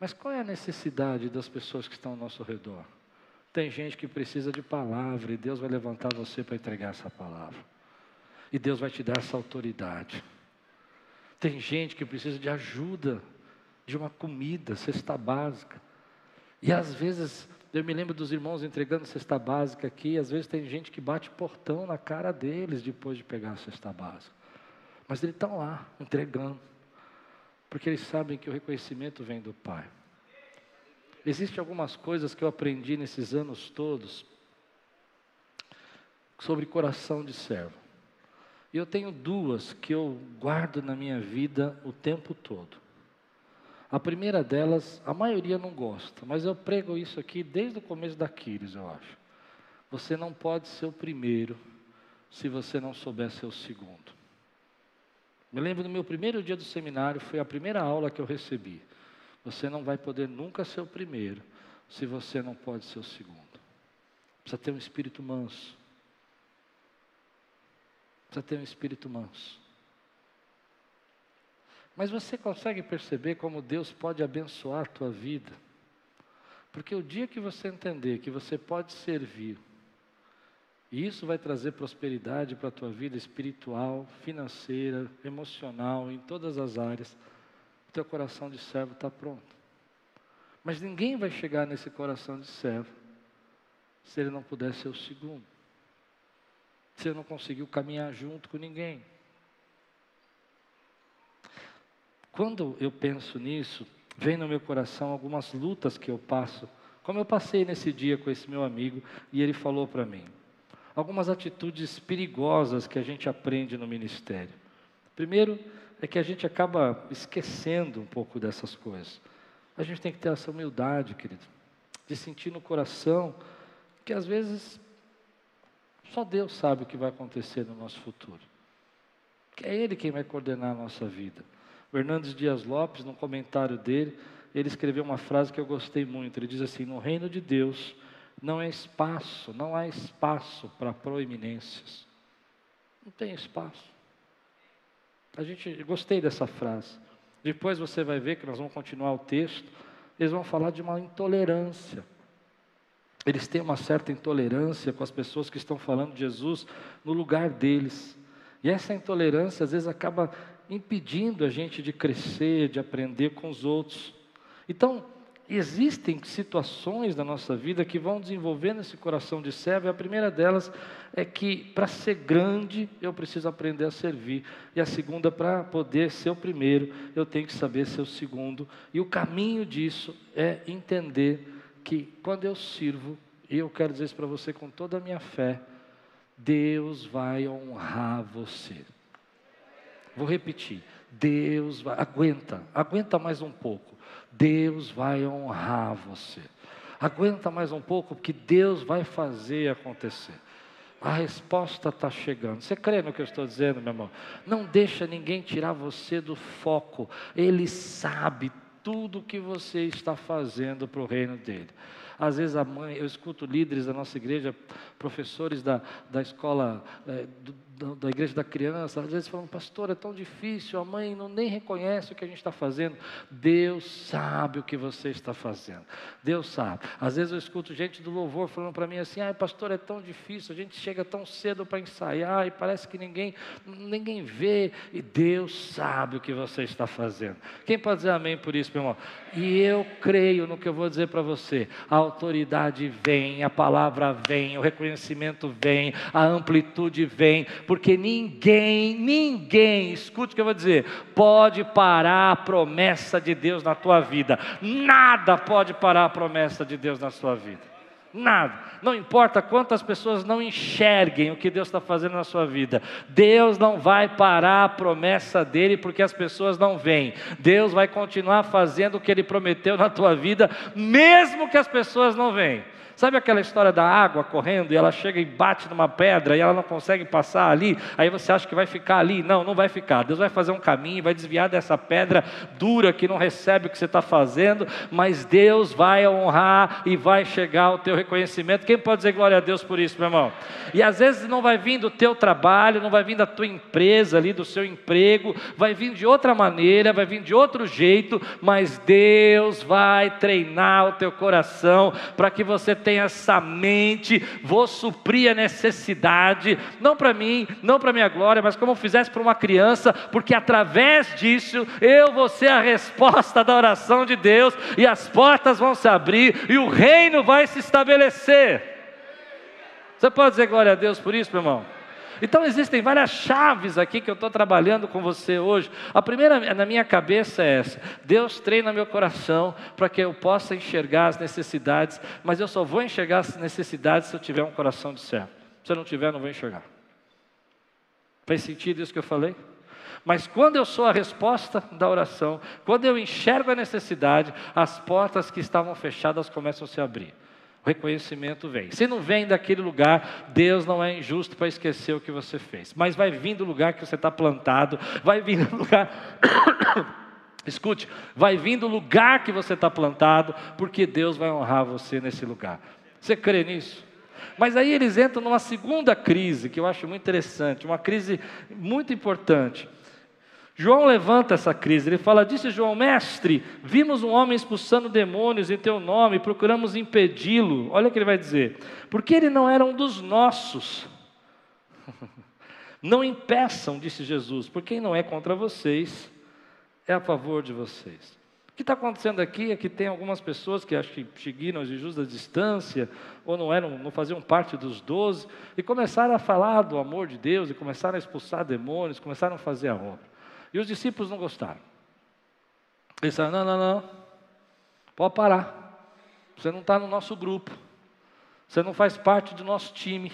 [0.00, 2.82] Mas qual é a necessidade das pessoas que estão ao nosso redor?
[3.52, 7.62] Tem gente que precisa de palavra e Deus vai levantar você para entregar essa palavra.
[8.50, 10.24] E Deus vai te dar essa autoridade.
[11.38, 13.22] Tem gente que precisa de ajuda,
[13.84, 15.78] de uma comida, cesta básica.
[16.62, 20.66] E às vezes, eu me lembro dos irmãos entregando cesta básica aqui, às vezes tem
[20.66, 24.34] gente que bate portão na cara deles depois de pegar a cesta básica.
[25.06, 26.58] Mas eles estão lá, entregando.
[27.68, 29.86] Porque eles sabem que o reconhecimento vem do Pai.
[31.24, 34.24] Existem algumas coisas que eu aprendi nesses anos todos
[36.38, 37.74] sobre coração de servo.
[38.72, 42.85] E eu tenho duas que eu guardo na minha vida o tempo todo.
[43.90, 48.16] A primeira delas, a maioria não gosta, mas eu prego isso aqui desde o começo
[48.16, 49.16] da Quiris, eu acho.
[49.90, 51.56] Você não pode ser o primeiro
[52.30, 54.12] se você não souber ser o segundo.
[55.52, 58.82] Me lembro do meu primeiro dia do seminário, foi a primeira aula que eu recebi.
[59.44, 61.40] Você não vai poder nunca ser o primeiro
[61.88, 63.38] se você não pode ser o segundo.
[64.42, 65.76] Precisa ter um espírito manso.
[68.26, 69.65] Precisa ter um espírito manso.
[71.96, 75.52] Mas você consegue perceber como Deus pode abençoar a tua vida?
[76.70, 79.58] Porque o dia que você entender que você pode servir
[80.90, 86.78] e isso vai trazer prosperidade para a tua vida espiritual, financeira, emocional, em todas as
[86.78, 87.12] áreas.
[87.88, 89.56] O teu coração de servo está pronto.
[90.62, 92.90] Mas ninguém vai chegar nesse coração de servo
[94.04, 95.44] se ele não puder ser o segundo.
[96.94, 99.02] Se ele não conseguiu caminhar junto com ninguém.
[102.36, 103.86] Quando eu penso nisso,
[104.18, 106.68] vem no meu coração algumas lutas que eu passo,
[107.02, 110.22] como eu passei nesse dia com esse meu amigo, e ele falou para mim:
[110.94, 114.52] algumas atitudes perigosas que a gente aprende no ministério.
[115.14, 115.58] Primeiro,
[116.00, 119.18] é que a gente acaba esquecendo um pouco dessas coisas.
[119.74, 121.44] A gente tem que ter essa humildade, querido,
[122.06, 123.34] de sentir no coração
[124.04, 124.78] que às vezes
[126.12, 128.40] só Deus sabe o que vai acontecer no nosso futuro.
[129.56, 131.42] Que é Ele quem vai coordenar a nossa vida.
[131.96, 134.18] O Hernandes Dias Lopes, no comentário dele,
[134.54, 136.38] ele escreveu uma frase que eu gostei muito.
[136.38, 137.96] Ele diz assim: No reino de Deus,
[138.42, 142.06] não é espaço, não há espaço para proeminências.
[143.02, 143.90] Não tem espaço.
[145.38, 146.98] A gente gostei dessa frase.
[147.42, 149.66] Depois você vai ver que nós vamos continuar o texto.
[150.20, 152.04] Eles vão falar de uma intolerância.
[153.24, 156.66] Eles têm uma certa intolerância com as pessoas que estão falando de Jesus
[157.02, 158.14] no lugar deles.
[158.62, 160.30] E essa intolerância às vezes acaba
[160.68, 164.14] impedindo a gente de crescer, de aprender com os outros.
[164.68, 165.04] Então,
[165.48, 170.30] existem situações na nossa vida que vão desenvolvendo esse coração de servo, e a primeira
[170.30, 170.72] delas
[171.14, 176.10] é que para ser grande eu preciso aprender a servir, e a segunda, para poder
[176.10, 180.60] ser o primeiro, eu tenho que saber ser o segundo, e o caminho disso é
[180.66, 181.48] entender
[181.84, 183.16] que quando eu sirvo,
[183.48, 185.60] e eu quero dizer isso para você com toda a minha fé,
[186.36, 188.84] Deus vai honrar você.
[190.16, 190.82] Vou repetir.
[191.10, 193.94] Deus vai, aguenta, aguenta mais um pouco.
[194.32, 196.40] Deus vai honrar você.
[197.00, 200.34] Aguenta mais um pouco, porque Deus vai fazer acontecer.
[201.00, 202.62] A resposta está chegando.
[202.62, 204.10] Você crê no que eu estou dizendo, meu irmão?
[204.46, 207.08] Não deixa ninguém tirar você do foco.
[207.36, 208.50] Ele sabe
[208.82, 211.68] tudo o que você está fazendo para o reino dele.
[212.18, 214.54] Às vezes a mãe, eu escuto líderes da nossa igreja,
[214.98, 219.94] professores da, da escola é, do, da, igreja da criança, às vezes falam, pastor, é
[219.94, 222.96] tão difícil, a mãe não nem reconhece o que a gente está fazendo.
[223.30, 225.84] Deus sabe o que você está fazendo.
[226.22, 226.86] Deus sabe.
[226.98, 230.00] Às vezes eu escuto gente do louvor falando para mim assim, ah, pastor, é tão
[230.00, 233.34] difícil, a gente chega tão cedo para ensaiar e parece que ninguém,
[233.66, 234.72] ninguém vê.
[234.92, 237.36] E Deus sabe o que você está fazendo.
[237.66, 238.96] Quem pode dizer amém por isso, meu irmão?
[239.34, 241.68] E eu creio no que eu vou dizer para você.
[241.90, 249.92] A autoridade vem, a palavra vem, o reconhecimento vem, a amplitude vem porque ninguém, ninguém,
[249.92, 254.38] escute o que eu vou dizer, pode parar a promessa de Deus na tua vida.
[254.62, 257.76] Nada pode parar a promessa de Deus na sua vida.
[258.16, 258.54] Nada.
[258.80, 262.80] Não importa quantas pessoas não enxerguem o que Deus está fazendo na sua vida.
[263.08, 267.12] Deus não vai parar a promessa dele porque as pessoas não veem.
[267.38, 272.16] Deus vai continuar fazendo o que ele prometeu na tua vida, mesmo que as pessoas
[272.16, 272.64] não veem.
[272.96, 276.54] Sabe aquela história da água correndo e ela chega e bate numa pedra e ela
[276.54, 277.76] não consegue passar ali?
[277.98, 279.22] Aí você acha que vai ficar ali?
[279.22, 280.02] Não, não vai ficar.
[280.02, 282.24] Deus vai fazer um caminho, vai desviar dessa pedra
[282.58, 287.26] dura que não recebe o que você está fazendo, mas Deus vai honrar e vai
[287.26, 288.64] chegar ao teu reconhecimento.
[288.64, 290.32] Quem pode dizer glória a Deus por isso, meu irmão?
[290.72, 294.16] E às vezes não vai vir do teu trabalho, não vai vir da tua empresa
[294.16, 298.78] ali, do seu emprego, vai vir de outra maneira, vai vir de outro jeito, mas
[298.78, 305.34] Deus vai treinar o teu coração para que você tenha essa mente, vou suprir a
[305.34, 310.32] necessidade, não para mim, não para minha glória, mas como fizesse para uma criança, porque
[310.32, 315.74] através disso eu vou ser a resposta da oração de Deus e as portas vão
[315.74, 318.62] se abrir e o reino vai se estabelecer.
[319.98, 321.75] Você pode dizer glória a Deus por isso, meu irmão?
[322.20, 325.70] Então existem várias chaves aqui que eu estou trabalhando com você hoje.
[325.92, 330.54] A primeira na minha cabeça é essa: Deus treina meu coração para que eu possa
[330.54, 334.94] enxergar as necessidades, mas eu só vou enxergar as necessidades se eu tiver um coração
[334.94, 335.28] de servo.
[335.62, 336.62] Se eu não tiver, não vou enxergar.
[338.24, 339.36] Faz sentido isso que eu falei?
[340.04, 345.30] Mas quando eu sou a resposta da oração, quando eu enxergo a necessidade, as portas
[345.30, 347.12] que estavam fechadas começam a se abrir
[347.66, 348.70] o reconhecimento vem.
[348.70, 352.72] Se não vem daquele lugar, Deus não é injusto para esquecer o que você fez.
[352.72, 356.16] Mas vai vir do lugar que você está plantado, vai vir do lugar.
[357.44, 362.24] Escute, vai vir do lugar que você está plantado, porque Deus vai honrar você nesse
[362.24, 362.60] lugar.
[363.00, 363.84] Você crê nisso?
[364.38, 368.92] Mas aí eles entram numa segunda crise, que eu acho muito interessante, uma crise muito
[368.92, 369.68] importante.
[370.58, 375.58] João levanta essa crise, ele fala: Disse João, mestre, vimos um homem expulsando demônios em
[375.58, 377.70] teu nome, procuramos impedi-lo.
[377.70, 380.88] Olha o que ele vai dizer: Porque ele não era um dos nossos.
[382.82, 386.12] Não impeçam, disse Jesus, por quem não é contra vocês,
[386.86, 388.16] é a favor de vocês.
[388.48, 391.96] O que está acontecendo aqui é que tem algumas pessoas que acho que seguiram Jesus
[391.96, 392.88] da distância,
[393.24, 397.18] ou não eram, não faziam parte dos doze, e começaram a falar do amor de
[397.18, 400.15] Deus, e começaram a expulsar demônios, começaram a fazer a obra.
[400.52, 401.60] E os discípulos não gostaram.
[403.02, 403.90] Eles não, não, não,
[404.94, 405.66] pode parar.
[406.36, 407.50] Você não está no nosso grupo.
[408.48, 410.12] Você não faz parte do nosso time.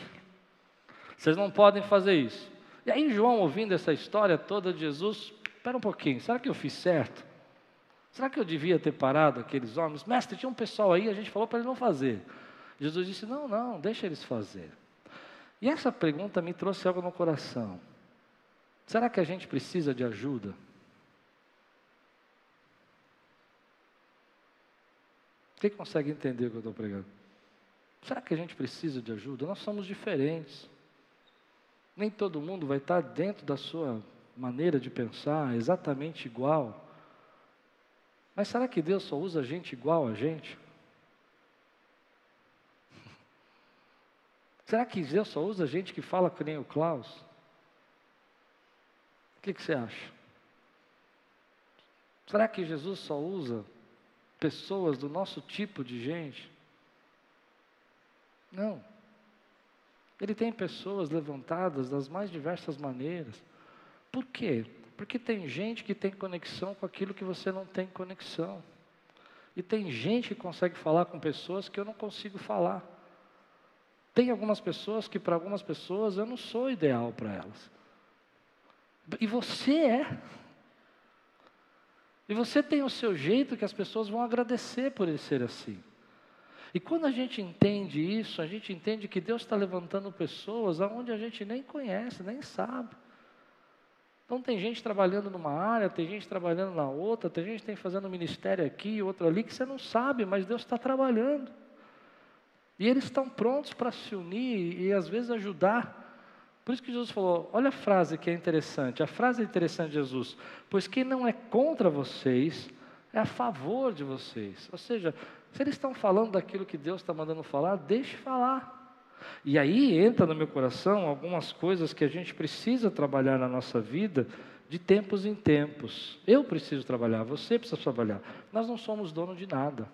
[1.16, 2.50] Vocês não podem fazer isso.
[2.84, 6.54] E aí, João, ouvindo essa história toda de Jesus, espera um pouquinho, será que eu
[6.54, 7.24] fiz certo?
[8.10, 10.04] Será que eu devia ter parado aqueles homens?
[10.04, 12.20] Mestre, tinha um pessoal aí, a gente falou para eles não fazer.
[12.78, 14.70] Jesus disse: Não, não, deixa eles fazer.
[15.60, 17.80] E essa pergunta me trouxe algo no coração.
[18.86, 20.54] Será que a gente precisa de ajuda?
[25.62, 27.06] Quem consegue entender o que eu estou pregando?
[28.02, 29.46] Será que a gente precisa de ajuda?
[29.46, 30.68] Nós somos diferentes.
[31.96, 34.02] Nem todo mundo vai estar dentro da sua
[34.36, 36.84] maneira de pensar exatamente igual.
[38.34, 40.58] Mas será que Deus só usa gente igual a gente?
[44.66, 47.24] Será que Deus só usa gente que fala que nem o Klaus?
[49.42, 50.12] O que, que você acha?
[52.28, 53.64] Será que Jesus só usa
[54.38, 56.48] pessoas do nosso tipo de gente?
[58.52, 58.82] Não.
[60.20, 63.42] Ele tem pessoas levantadas das mais diversas maneiras.
[64.12, 64.64] Por quê?
[64.96, 68.62] Porque tem gente que tem conexão com aquilo que você não tem conexão.
[69.56, 72.80] E tem gente que consegue falar com pessoas que eu não consigo falar.
[74.14, 77.81] Tem algumas pessoas que, para algumas pessoas, eu não sou ideal para elas.
[79.20, 80.18] E você é.
[82.28, 85.82] E você tem o seu jeito que as pessoas vão agradecer por ele ser assim.
[86.74, 91.12] E quando a gente entende isso, a gente entende que Deus está levantando pessoas aonde
[91.12, 92.96] a gente nem conhece, nem sabe.
[94.24, 98.08] Então tem gente trabalhando numa área, tem gente trabalhando na outra, tem gente tem fazendo
[98.08, 101.52] ministério aqui, outro ali, que você não sabe, mas Deus está trabalhando.
[102.78, 106.01] E eles estão prontos para se unir e às vezes ajudar
[106.64, 109.02] Por isso que Jesus falou: olha a frase que é interessante.
[109.02, 110.36] A frase interessante de Jesus:
[110.70, 112.70] pois quem não é contra vocês
[113.12, 114.68] é a favor de vocês.
[114.72, 115.14] Ou seja,
[115.52, 118.80] se eles estão falando daquilo que Deus está mandando falar, deixe falar.
[119.44, 123.80] E aí entra no meu coração algumas coisas que a gente precisa trabalhar na nossa
[123.80, 124.26] vida
[124.68, 126.18] de tempos em tempos.
[126.26, 128.20] Eu preciso trabalhar, você precisa trabalhar.
[128.52, 129.86] Nós não somos dono de nada.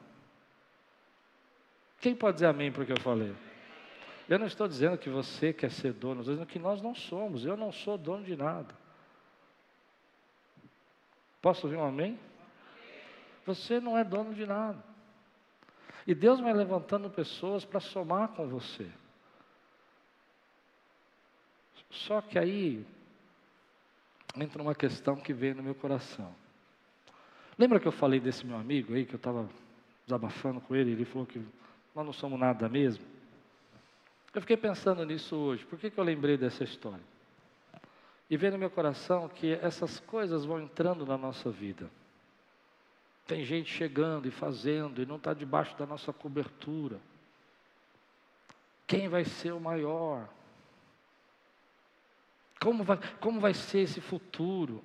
[2.00, 3.34] Quem pode dizer amém para o que eu falei?
[4.28, 7.46] Eu não estou dizendo que você quer ser dono, estou dizendo que nós não somos.
[7.46, 8.74] Eu não sou dono de nada.
[11.40, 12.18] Posso ouvir um amém?
[13.46, 14.84] Você não é dono de nada.
[16.06, 18.90] E Deus vai levantando pessoas para somar com você.
[21.90, 22.86] Só que aí
[24.36, 26.34] entra uma questão que veio no meu coração.
[27.58, 29.48] Lembra que eu falei desse meu amigo aí, que eu estava
[30.06, 31.42] desabafando com ele, ele falou que
[31.94, 33.04] nós não somos nada mesmo?
[34.38, 35.66] Eu fiquei pensando nisso hoje.
[35.66, 37.02] Por que, que eu lembrei dessa história?
[38.30, 41.90] E veio no meu coração que essas coisas vão entrando na nossa vida.
[43.26, 47.00] Tem gente chegando e fazendo e não está debaixo da nossa cobertura.
[48.86, 50.28] Quem vai ser o maior?
[52.60, 54.84] Como vai, como vai ser esse futuro?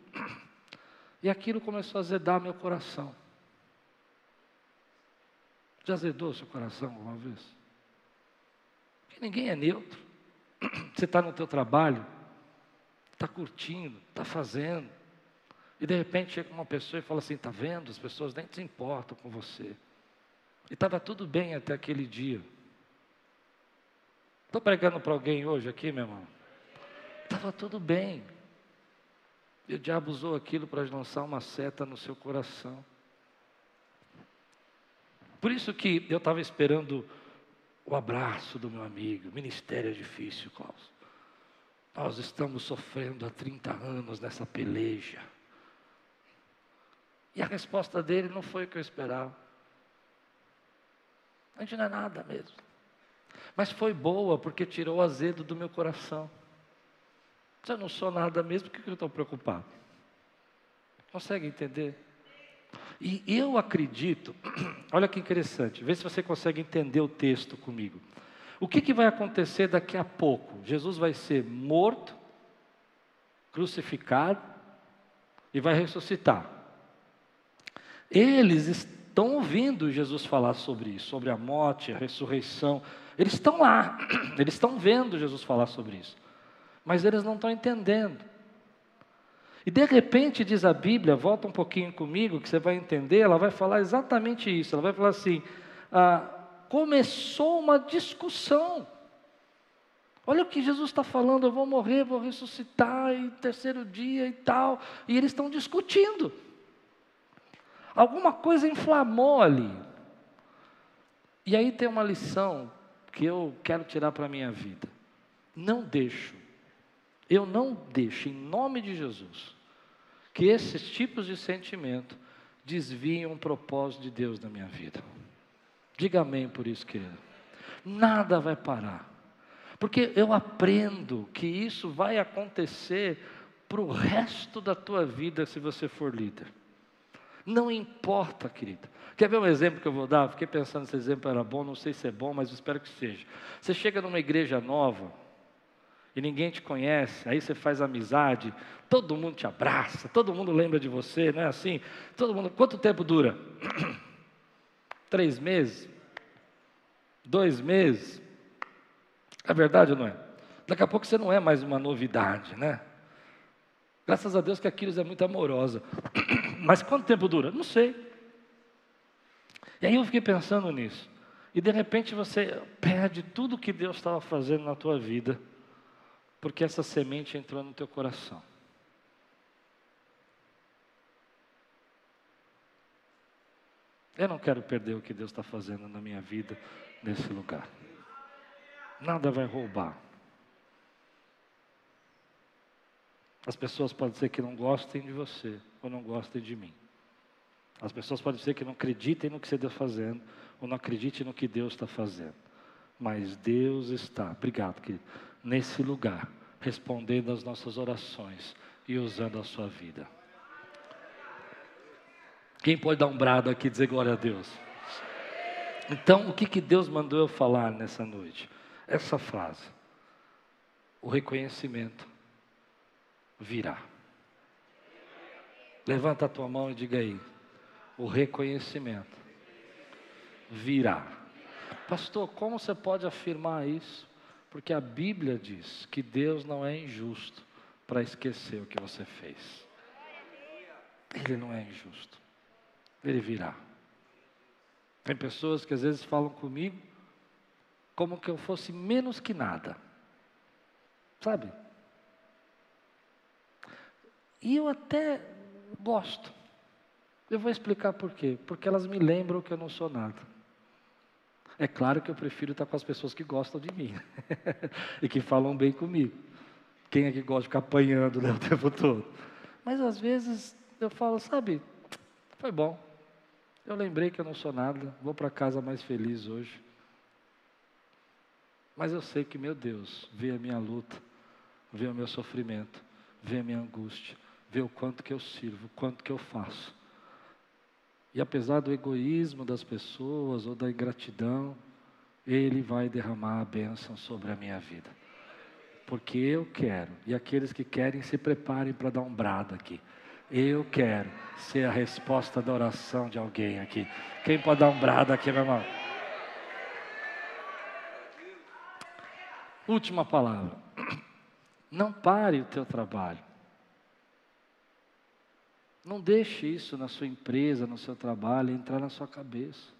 [1.21, 3.15] E aquilo começou a azedar meu coração.
[5.85, 7.62] Já azedou seu coração alguma vez?
[9.23, 9.97] Ninguém é neutro.
[10.93, 12.05] Você está no teu trabalho,
[13.13, 14.89] está curtindo, está fazendo.
[15.79, 17.89] E de repente chega uma pessoa e fala assim, está vendo?
[17.89, 19.77] As pessoas nem se importam com você.
[20.69, 22.41] E estava tudo bem até aquele dia.
[24.47, 26.27] Estou pregando para alguém hoje aqui, meu irmão.
[27.23, 28.21] Estava tudo bem.
[29.69, 32.83] E o diabo usou aquilo para lançar uma seta no seu coração.
[35.39, 37.07] Por isso que eu estava esperando
[37.85, 39.31] o abraço do meu amigo.
[39.31, 40.91] Ministério é difícil, Klaus.
[41.95, 45.21] Nós estamos sofrendo há 30 anos nessa peleja.
[47.35, 49.35] E a resposta dele não foi o que eu esperava.
[51.55, 52.55] A gente não é nada mesmo.
[53.55, 56.29] Mas foi boa porque tirou o azedo do meu coração.
[57.63, 59.65] Se eu não sou nada mesmo, por que eu estou preocupado?
[61.11, 61.95] Consegue entender?
[62.99, 64.35] E eu acredito,
[64.91, 67.99] olha que interessante, vê se você consegue entender o texto comigo.
[68.59, 70.57] O que, que vai acontecer daqui a pouco?
[70.63, 72.15] Jesus vai ser morto,
[73.51, 74.41] crucificado
[75.53, 76.49] e vai ressuscitar.
[78.09, 82.81] Eles estão ouvindo Jesus falar sobre isso, sobre a morte, a ressurreição.
[83.17, 83.97] Eles estão lá,
[84.39, 86.15] eles estão vendo Jesus falar sobre isso
[86.85, 88.23] mas eles não estão entendendo.
[89.65, 93.37] E de repente, diz a Bíblia, volta um pouquinho comigo, que você vai entender, ela
[93.37, 94.75] vai falar exatamente isso.
[94.75, 95.41] Ela vai falar assim:
[95.91, 96.27] ah,
[96.67, 98.85] começou uma discussão.
[100.25, 104.31] Olha o que Jesus está falando, eu vou morrer, vou ressuscitar, e terceiro dia e
[104.31, 104.79] tal.
[105.07, 106.31] E eles estão discutindo.
[107.95, 109.71] Alguma coisa inflamou ali.
[111.45, 112.71] E aí tem uma lição
[113.11, 114.87] que eu quero tirar para a minha vida.
[115.55, 116.33] Não deixo
[117.29, 119.52] eu não deixo, em nome de Jesus,
[120.33, 122.17] que esses tipos de sentimento
[122.65, 125.03] desviem o propósito de Deus na minha vida.
[125.97, 127.17] Diga amém por isso, querido.
[127.85, 129.09] Nada vai parar.
[129.79, 133.19] Porque eu aprendo que isso vai acontecer
[133.67, 136.47] para o resto da tua vida se você for líder.
[137.45, 138.87] Não importa, querido.
[139.17, 140.29] Quer ver um exemplo que eu vou dar?
[140.29, 142.89] Fiquei pensando se esse exemplo era bom, não sei se é bom, mas espero que
[142.89, 143.25] seja.
[143.59, 145.11] Você chega numa igreja nova,
[146.15, 148.53] e ninguém te conhece, aí você faz amizade,
[148.87, 151.81] todo mundo te abraça, todo mundo lembra de você, não é assim?
[152.15, 153.35] Todo mundo, quanto tempo dura?
[155.09, 155.89] Três meses?
[157.25, 158.21] Dois meses?
[159.43, 160.15] É verdade ou não é?
[160.67, 162.79] Daqui a pouco você não é mais uma novidade, né?
[164.05, 165.81] Graças a Deus que a Quiris é muito amorosa.
[166.59, 167.49] Mas quanto tempo dura?
[167.49, 167.95] Não sei.
[169.81, 171.09] E aí eu fiquei pensando nisso.
[171.55, 175.39] E de repente você perde tudo que Deus estava fazendo na tua vida
[176.43, 178.43] porque essa semente entrou no teu coração.
[184.17, 186.59] Eu não quero perder o que Deus está fazendo na minha vida
[187.01, 187.65] nesse lugar.
[188.99, 189.97] Nada vai roubar.
[193.47, 196.73] As pessoas podem ser que não gostem de você ou não gostem de mim.
[197.81, 200.21] As pessoas podem ser que não acreditem no que você está fazendo
[200.59, 202.35] ou não acreditem no que Deus está fazendo.
[202.99, 205.03] Mas Deus está, obrigado, querido
[205.43, 206.27] nesse lugar,
[206.59, 208.55] respondendo às nossas orações
[208.87, 210.07] e usando a sua vida.
[212.63, 214.49] Quem pode dar um brado aqui e dizer glória a Deus?
[215.89, 218.49] Então, o que, que Deus mandou eu falar nessa noite?
[218.87, 219.65] Essa frase.
[221.01, 222.07] o reconhecimento
[223.37, 223.77] virá.
[225.85, 227.19] Levanta a tua mão e diga aí:
[227.97, 229.17] o reconhecimento
[230.49, 231.05] virá.
[231.89, 234.07] Pastor, como você pode afirmar isso?
[234.53, 237.41] Porque a Bíblia diz que Deus não é injusto
[237.87, 239.67] para esquecer o que você fez.
[241.11, 242.19] Ele não é injusto.
[243.03, 243.55] Ele virá.
[245.03, 246.79] Tem pessoas que às vezes falam comigo
[247.95, 249.75] como que eu fosse menos que nada.
[251.19, 251.51] Sabe?
[254.39, 255.19] E eu até
[255.79, 256.31] gosto.
[257.27, 258.37] Eu vou explicar por quê.
[258.45, 260.32] Porque elas me lembram que eu não sou nada.
[261.57, 263.93] É claro que eu prefiro estar com as pessoas que gostam de mim
[265.01, 266.17] e que falam bem comigo.
[266.89, 269.05] Quem é que gosta de ficar apanhando né, o tempo todo?
[269.63, 271.61] Mas às vezes eu falo, sabe,
[272.37, 272.79] foi bom.
[273.65, 276.61] Eu lembrei que eu não sou nada, vou para casa mais feliz hoje.
[278.75, 280.97] Mas eu sei que, meu Deus, vê a minha luta,
[281.71, 282.83] vê o meu sofrimento,
[283.21, 284.17] vê a minha angústia,
[284.51, 286.75] vê o quanto que eu sirvo, o quanto que eu faço.
[288.13, 291.55] E apesar do egoísmo das pessoas ou da ingratidão,
[292.25, 294.89] Ele vai derramar a bênção sobre a minha vida.
[295.87, 299.81] Porque eu quero, e aqueles que querem se preparem para dar um brado aqui.
[300.31, 303.87] Eu quero ser a resposta da oração de alguém aqui.
[304.23, 305.63] Quem pode dar um brado aqui, meu irmão?
[309.67, 310.55] Última palavra.
[311.69, 313.19] Não pare o teu trabalho.
[315.83, 319.71] Não deixe isso na sua empresa, no seu trabalho, entrar na sua cabeça.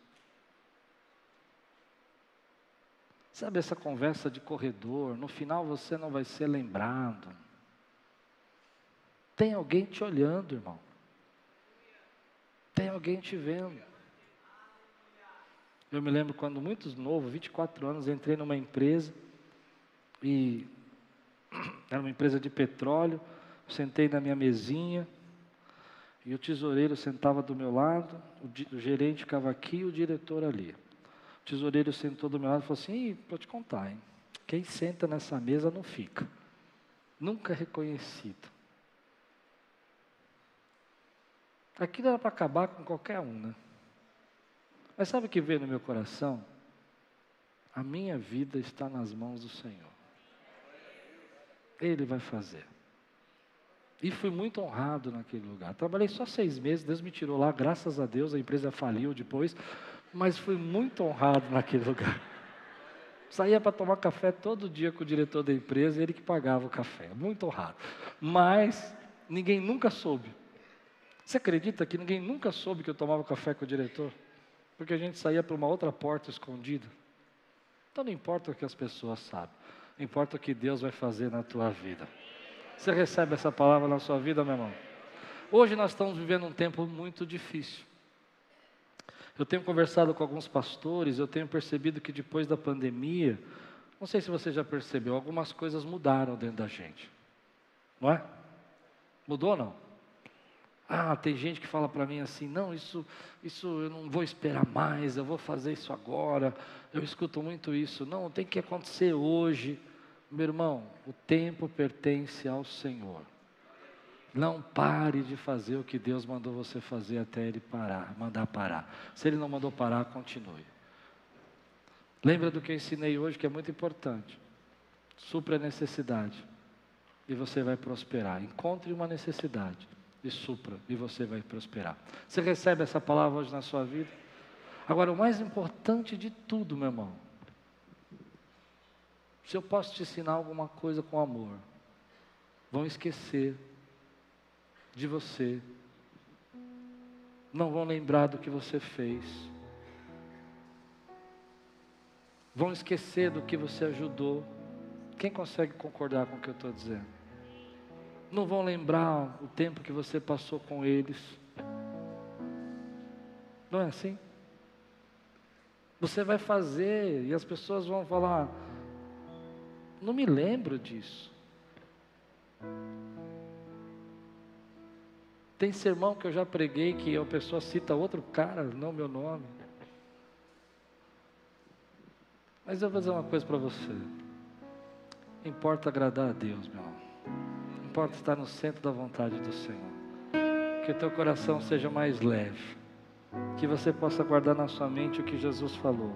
[3.32, 5.18] Sabe essa conversa de corredor?
[5.18, 7.28] No final você não vai ser lembrado.
[9.36, 10.78] Tem alguém te olhando, irmão.
[12.76, 13.82] Tem alguém te vendo.
[15.92, 19.14] Eu me lembro quando muito novo, 24 anos, entrei numa empresa
[20.22, 20.68] e
[21.90, 23.22] era uma empresa de petróleo.
[23.68, 25.08] Sentei na minha mesinha
[26.26, 30.72] e o tesoureiro sentava do meu lado, o, gerente ficava aqui e o diretor ali.
[31.42, 34.02] O tesoureiro sentou do meu lado e falou assim: vou te contar, hein?
[34.48, 36.28] Quem senta nessa mesa não fica.
[37.20, 38.52] Nunca reconhecido.
[41.78, 43.56] Aquilo era para acabar com qualquer um, né?
[44.98, 46.44] Mas sabe o que veio no meu coração?
[47.76, 49.92] A minha vida está nas mãos do Senhor.
[51.82, 52.66] Ele vai fazer.
[54.04, 55.74] E fui muito honrado naquele lugar.
[55.76, 59.56] Trabalhei só seis meses, Deus me tirou lá, graças a Deus, a empresa faliu depois,
[60.14, 62.22] mas fui muito honrado naquele lugar.
[63.30, 66.70] Saía para tomar café todo dia com o diretor da empresa, ele que pagava o
[66.70, 67.12] café.
[67.16, 67.78] Muito honrado.
[68.20, 68.94] Mas
[69.30, 70.30] ninguém nunca soube.
[71.24, 74.12] Você acredita que ninguém nunca soube que eu tomava café com o diretor?
[74.78, 76.86] Porque a gente saía por uma outra porta escondida.
[77.90, 79.56] Então não importa o que as pessoas sabem,
[79.98, 82.06] importa o que Deus vai fazer na tua vida.
[82.78, 84.72] Você recebe essa palavra na sua vida, meu irmão?
[85.52, 87.86] Hoje nós estamos vivendo um tempo muito difícil.
[89.38, 93.40] Eu tenho conversado com alguns pastores, eu tenho percebido que depois da pandemia,
[94.00, 97.10] não sei se você já percebeu, algumas coisas mudaram dentro da gente.
[98.00, 98.24] Não é?
[99.28, 99.84] Mudou ou não?
[100.88, 103.06] Ah, tem gente que fala para mim assim: não, isso,
[103.44, 106.54] isso eu não vou esperar mais, eu vou fazer isso agora.
[106.94, 108.06] Eu escuto muito isso.
[108.06, 109.80] Não, tem que acontecer hoje.
[110.34, 113.22] Meu irmão, o tempo pertence ao Senhor.
[114.34, 118.92] Não pare de fazer o que Deus mandou você fazer até Ele parar, mandar parar.
[119.14, 120.66] Se Ele não mandou parar, continue.
[122.26, 124.40] Lembra do que eu ensinei hoje, que é muito importante.
[125.18, 126.44] Supra a necessidade
[127.30, 128.42] e você vai prosperar.
[128.42, 129.88] Encontre uma necessidade
[130.24, 131.96] e supra e você vai prosperar.
[132.28, 134.10] Você recebe essa palavra hoje na sua vida?
[134.88, 137.23] Agora, o mais importante de tudo, meu irmão,
[139.46, 141.58] se eu posso te ensinar alguma coisa com amor,
[142.72, 143.56] vão esquecer
[144.96, 145.62] de você,
[147.52, 149.24] não vão lembrar do que você fez,
[152.56, 154.44] vão esquecer do que você ajudou.
[155.18, 157.06] Quem consegue concordar com o que eu estou dizendo?
[158.32, 161.18] Não vão lembrar o tempo que você passou com eles.
[163.70, 164.18] Não é assim?
[166.00, 168.50] Você vai fazer e as pessoas vão falar:
[170.04, 171.32] não me lembro disso.
[175.58, 179.46] Tem sermão que eu já preguei que a pessoa cita outro cara, não meu nome.
[182.66, 183.92] Mas eu vou dizer uma coisa para você.
[185.46, 186.94] Importa agradar a Deus, meu irmão.
[187.86, 189.94] Importa estar no centro da vontade do Senhor.
[190.86, 192.78] Que o teu coração seja mais leve.
[193.58, 196.14] Que você possa guardar na sua mente o que Jesus falou.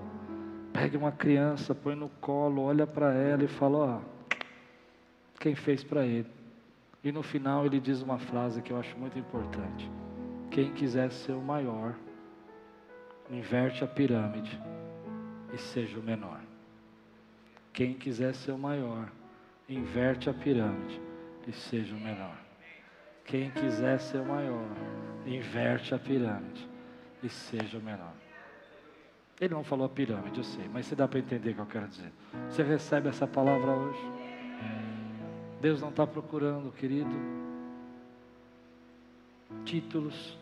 [0.77, 4.01] Pegue uma criança, põe no colo, olha para ela e fala: Ó,
[5.39, 6.29] quem fez para ele.
[7.03, 9.89] E no final ele diz uma frase que eu acho muito importante:
[10.51, 11.95] quem quiser ser o maior,
[13.31, 14.61] inverte a pirâmide
[15.51, 16.41] e seja o menor.
[17.73, 19.11] Quem quiser ser o maior,
[19.67, 21.01] inverte a pirâmide
[21.47, 22.37] e seja o menor.
[23.25, 24.69] Quem quiser ser o maior,
[25.25, 26.69] inverte a pirâmide
[27.23, 28.26] e seja o menor.
[29.39, 31.65] Ele não falou a pirâmide, eu sei, mas você dá para entender o que eu
[31.67, 32.11] quero dizer.
[32.49, 34.01] Você recebe essa palavra hoje?
[35.61, 37.15] Deus não está procurando, querido,
[39.63, 40.37] títulos,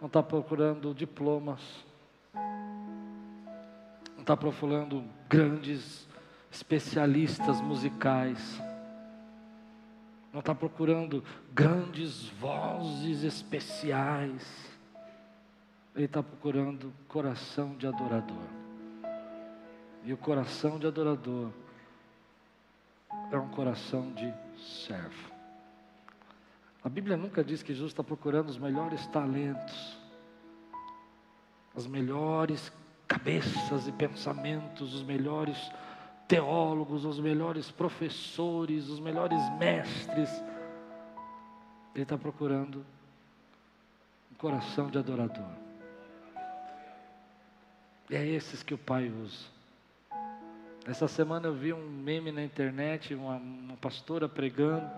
[0.00, 1.60] não está procurando diplomas,
[2.34, 6.08] não está procurando grandes
[6.50, 8.60] especialistas musicais,
[10.32, 11.22] não está procurando
[11.52, 14.67] grandes vozes especiais.
[15.98, 18.46] Ele está procurando coração de adorador.
[20.04, 21.50] E o coração de adorador
[23.32, 25.32] é um coração de servo.
[26.84, 29.98] A Bíblia nunca diz que Jesus está procurando os melhores talentos,
[31.76, 32.72] as melhores
[33.08, 35.58] cabeças e pensamentos, os melhores
[36.28, 40.30] teólogos, os melhores professores, os melhores mestres.
[41.92, 42.86] Ele está procurando
[44.30, 45.67] um coração de adorador.
[48.10, 49.46] E é esses que o Pai usa.
[50.86, 54.88] Essa semana eu vi um meme na internet, uma, uma pastora pregando,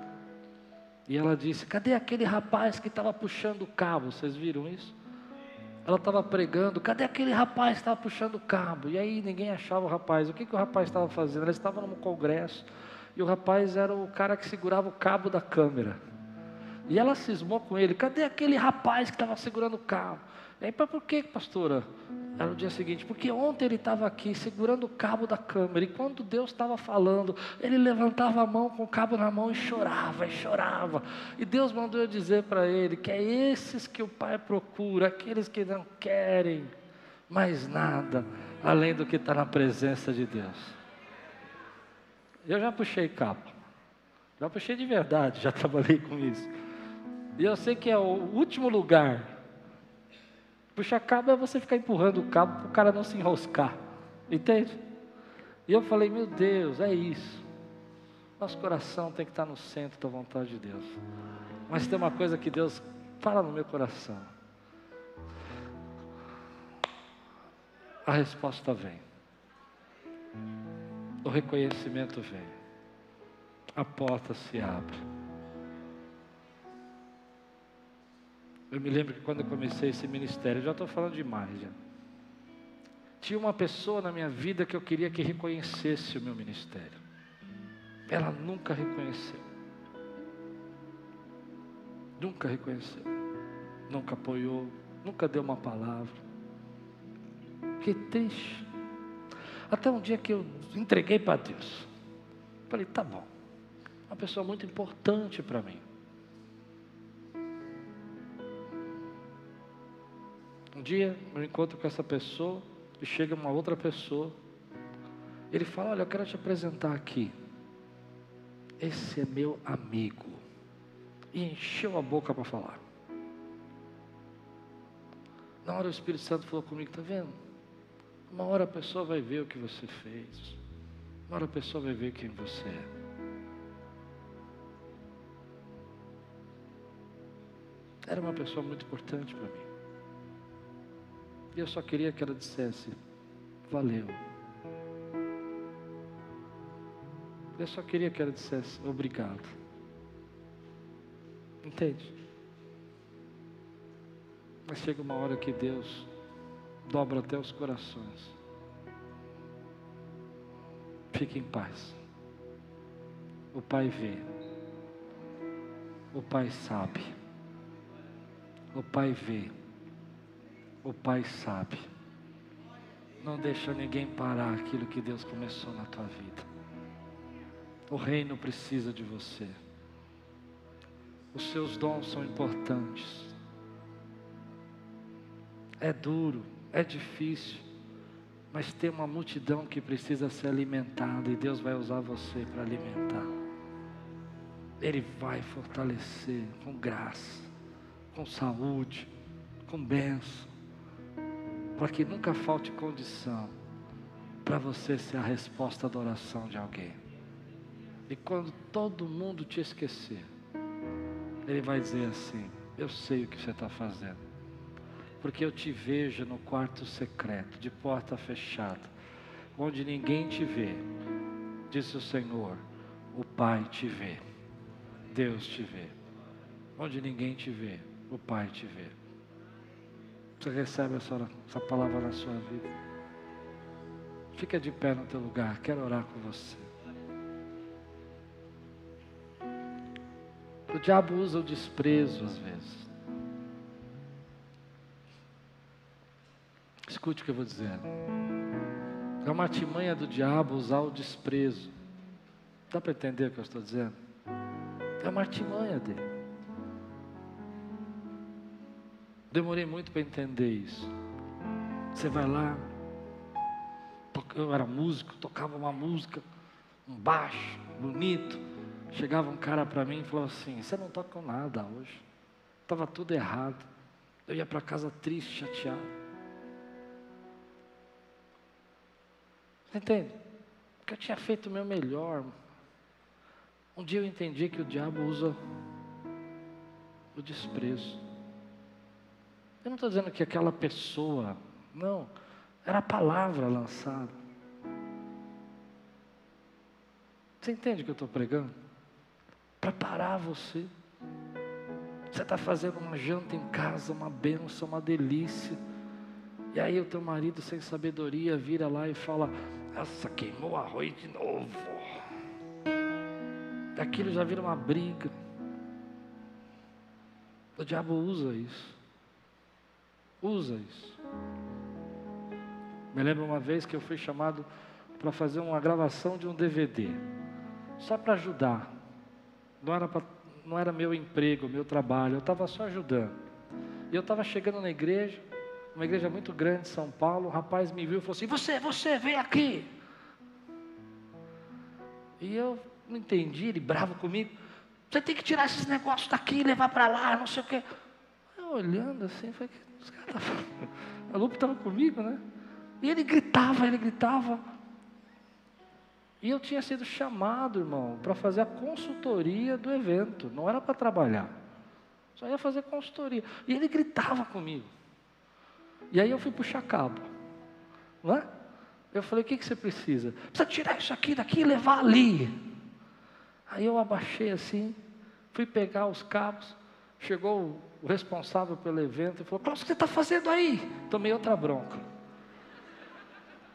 [1.09, 4.13] e ela disse: Cadê aquele rapaz que estava puxando o cabo?
[4.13, 4.95] Vocês viram isso?
[5.85, 8.89] Ela estava pregando, cadê aquele rapaz que estava puxando o cabo?
[8.89, 10.29] E aí ninguém achava o rapaz.
[10.29, 11.43] O que, que o rapaz estava fazendo?
[11.43, 12.65] Ela estava num congresso,
[13.17, 15.97] e o rapaz era o cara que segurava o cabo da câmera.
[16.89, 20.21] E ela cismou com ele: cadê aquele rapaz que estava segurando o cabo?
[20.61, 21.83] E aí, por que, pastora?
[22.41, 25.87] Era no dia seguinte, porque ontem ele estava aqui segurando o cabo da câmera, e
[25.87, 30.27] quando Deus estava falando, ele levantava a mão com o cabo na mão e chorava,
[30.27, 31.03] e chorava.
[31.39, 35.49] E Deus mandou eu dizer para ele que é esses que o Pai procura, aqueles
[35.49, 36.65] que não querem
[37.29, 38.25] mais nada
[38.65, 40.75] além do que está na presença de Deus.
[42.49, 43.43] Eu já puxei cabo,
[44.41, 46.49] já puxei de verdade, já trabalhei com isso.
[47.39, 49.30] E eu sei que é o último lugar
[50.81, 53.77] Puxar cabo é você ficar empurrando o cabo para o cara não se enroscar.
[54.31, 54.75] Entende?
[55.69, 57.45] E eu falei, meu Deus, é isso.
[58.41, 60.83] Nosso coração tem que estar no centro da vontade de Deus.
[61.69, 62.83] Mas tem uma coisa que Deus
[63.19, 64.19] fala no meu coração.
[68.07, 68.99] A resposta vem.
[71.23, 72.47] O reconhecimento vem.
[73.77, 75.10] A porta se abre.
[78.71, 81.69] Eu me lembro que quando eu comecei esse ministério, já estou falando demais já.
[83.21, 86.99] Tinha uma pessoa na minha vida que eu queria que reconhecesse o meu ministério.
[88.09, 89.41] Ela nunca reconheceu.
[92.21, 93.03] Nunca reconheceu.
[93.91, 94.71] Nunca apoiou.
[95.05, 96.13] Nunca deu uma palavra.
[97.83, 98.67] Que triste.
[99.71, 101.87] Até um dia que eu entreguei para Deus.
[102.69, 103.27] Falei, tá bom.
[104.07, 105.81] Uma pessoa muito importante para mim.
[110.81, 112.63] Um dia eu encontro com essa pessoa
[113.03, 114.33] e chega uma outra pessoa.
[115.53, 117.31] Ele fala: Olha, eu quero te apresentar aqui.
[118.81, 120.25] Esse é meu amigo.
[121.35, 122.81] E encheu a boca para falar.
[125.67, 127.29] Na hora o Espírito Santo falou comigo: Está vendo?
[128.33, 130.57] Uma hora a pessoa vai ver o que você fez.
[131.29, 132.89] Uma hora a pessoa vai ver quem você é.
[138.07, 139.70] Era uma pessoa muito importante para mim.
[141.57, 142.91] E eu só queria que ela dissesse:
[143.71, 144.07] Valeu.
[147.59, 149.47] Eu só queria que ela dissesse: Obrigado.
[151.65, 152.15] Entende?
[154.67, 156.07] Mas chega uma hora que Deus
[156.91, 158.35] dobra até os corações.
[161.13, 161.95] Fique em paz.
[163.55, 164.17] O Pai vê.
[166.15, 167.01] O Pai sabe.
[168.75, 169.60] O Pai vê.
[170.83, 171.79] O Pai sabe.
[173.23, 176.43] Não deixa ninguém parar aquilo que Deus começou na tua vida.
[177.91, 179.47] O reino precisa de você.
[181.35, 183.27] Os seus dons são importantes.
[185.79, 187.61] É duro, é difícil,
[188.53, 193.27] mas tem uma multidão que precisa ser alimentada e Deus vai usar você para alimentar.
[194.81, 197.43] Ele vai fortalecer com graça,
[198.15, 199.07] com saúde,
[199.67, 200.50] com bênção
[201.81, 203.49] para que nunca falte condição
[204.45, 206.93] para você ser a resposta da oração de alguém.
[208.11, 210.23] E quando todo mundo te esquecer,
[211.49, 214.19] Ele vai dizer assim: Eu sei o que você está fazendo,
[215.23, 218.91] porque eu te vejo no quarto secreto, de porta fechada,
[219.57, 220.75] onde ninguém te vê,
[221.71, 222.59] disse o Senhor.
[223.17, 224.19] O Pai te vê,
[225.15, 225.89] Deus te vê,
[226.79, 229.00] onde ninguém te vê, o Pai te vê.
[230.41, 232.69] Você recebe essa, essa palavra na sua vida.
[234.39, 236.57] Fica de pé no teu lugar, quero orar com você.
[240.75, 242.89] O diabo usa o desprezo às vezes.
[246.89, 247.79] Escute o que eu vou dizer.
[249.27, 251.71] É uma artimanha do diabo usar o desprezo.
[252.73, 253.93] Dá para entender o que eu estou dizendo?
[255.05, 256.20] É uma artimanha dele.
[259.33, 260.89] Demorei muito para entender isso.
[261.95, 262.57] Você vai lá,
[264.35, 266.21] eu era músico, tocava uma música,
[266.89, 268.39] um baixo, bonito.
[268.93, 272.01] Chegava um cara para mim e falou assim: Você não toca nada hoje.
[272.63, 273.65] Estava tudo errado.
[274.27, 275.81] Eu ia para casa triste, chateado.
[279.73, 280.11] Entende?
[280.79, 282.25] Porque eu tinha feito o meu melhor.
[283.77, 285.37] Um dia eu entendi que o diabo usa
[287.17, 288.10] o desprezo.
[289.63, 291.37] Eu não estou dizendo que aquela pessoa,
[291.75, 292.09] não,
[292.65, 294.09] era a palavra lançada.
[297.39, 298.51] Você entende o que eu estou pregando?
[299.61, 300.65] Para parar você.
[302.11, 305.57] Você está fazendo uma janta em casa, uma benção, uma delícia.
[306.55, 309.29] E aí o teu marido sem sabedoria vira lá e fala,
[309.75, 311.51] nossa, queimou arroz de novo.
[313.79, 315.11] Aquilo já vira uma briga.
[317.59, 318.80] O diabo usa isso
[320.23, 320.99] usa isso.
[322.95, 324.45] Me lembro uma vez que eu fui chamado
[324.99, 326.89] para fazer uma gravação de um DVD,
[327.79, 328.71] só para ajudar.
[329.63, 330.03] Não era, pra,
[330.45, 333.13] não era meu emprego, meu trabalho, eu estava só ajudando.
[333.91, 335.21] E eu estava chegando na igreja,
[335.75, 338.99] uma igreja muito grande São Paulo, o rapaz me viu e falou assim: Você, você,
[338.99, 339.65] vem aqui.
[342.21, 342.59] E eu
[342.89, 344.31] não entendi, ele bravo comigo.
[344.91, 347.63] Você tem que tirar esses negócios daqui e levar para lá, não sei o quê.
[348.51, 349.49] Eu olhando assim, falei:
[349.81, 350.45] os caras tavam,
[351.15, 352.19] a Lupe estava comigo, né?
[352.83, 354.41] E ele gritava, ele gritava.
[356.21, 360.29] E eu tinha sido chamado, irmão, para fazer a consultoria do evento.
[360.35, 361.31] Não era para trabalhar.
[362.17, 363.23] Só ia fazer consultoria.
[363.47, 364.67] E ele gritava comigo.
[365.93, 367.01] E aí eu fui puxar cabo.
[368.03, 368.27] Não é?
[368.93, 370.13] Eu falei, o que, que você precisa?
[370.13, 372.29] Precisa tirar isso aqui daqui e levar ali.
[373.51, 374.75] Aí eu abaixei assim,
[375.33, 376.55] fui pegar os cabos.
[376.99, 380.59] Chegou o responsável pelo evento falou: Cláudio, o que você está fazendo aí?
[380.91, 381.79] Tomei outra bronca.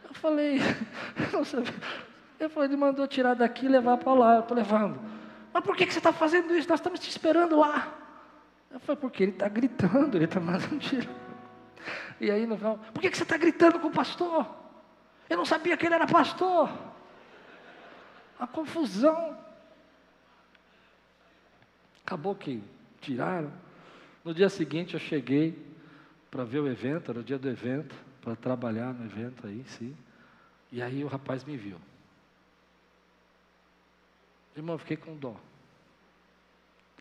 [0.03, 0.59] Eu falei.
[2.37, 4.99] Eu falei, ele mandou tirar daqui e levar para lá, eu estou levando.
[5.53, 6.67] Mas por que, que você está fazendo isso?
[6.67, 7.93] Nós estamos te esperando lá.
[8.69, 11.15] Eu falei, porque ele está gritando, ele está mandando tirar.
[12.19, 14.45] E aí no final, por que, que você está gritando com o pastor?
[15.29, 16.69] Eu não sabia que ele era pastor.
[18.37, 19.37] A confusão.
[22.05, 22.61] Acabou que
[22.99, 23.51] tiraram.
[24.25, 25.55] No dia seguinte eu cheguei
[26.31, 29.95] para ver o evento, era o dia do evento, para trabalhar no evento aí, sim.
[30.71, 31.77] E aí o rapaz me viu.
[34.57, 35.35] Irmão, eu fiquei com dó.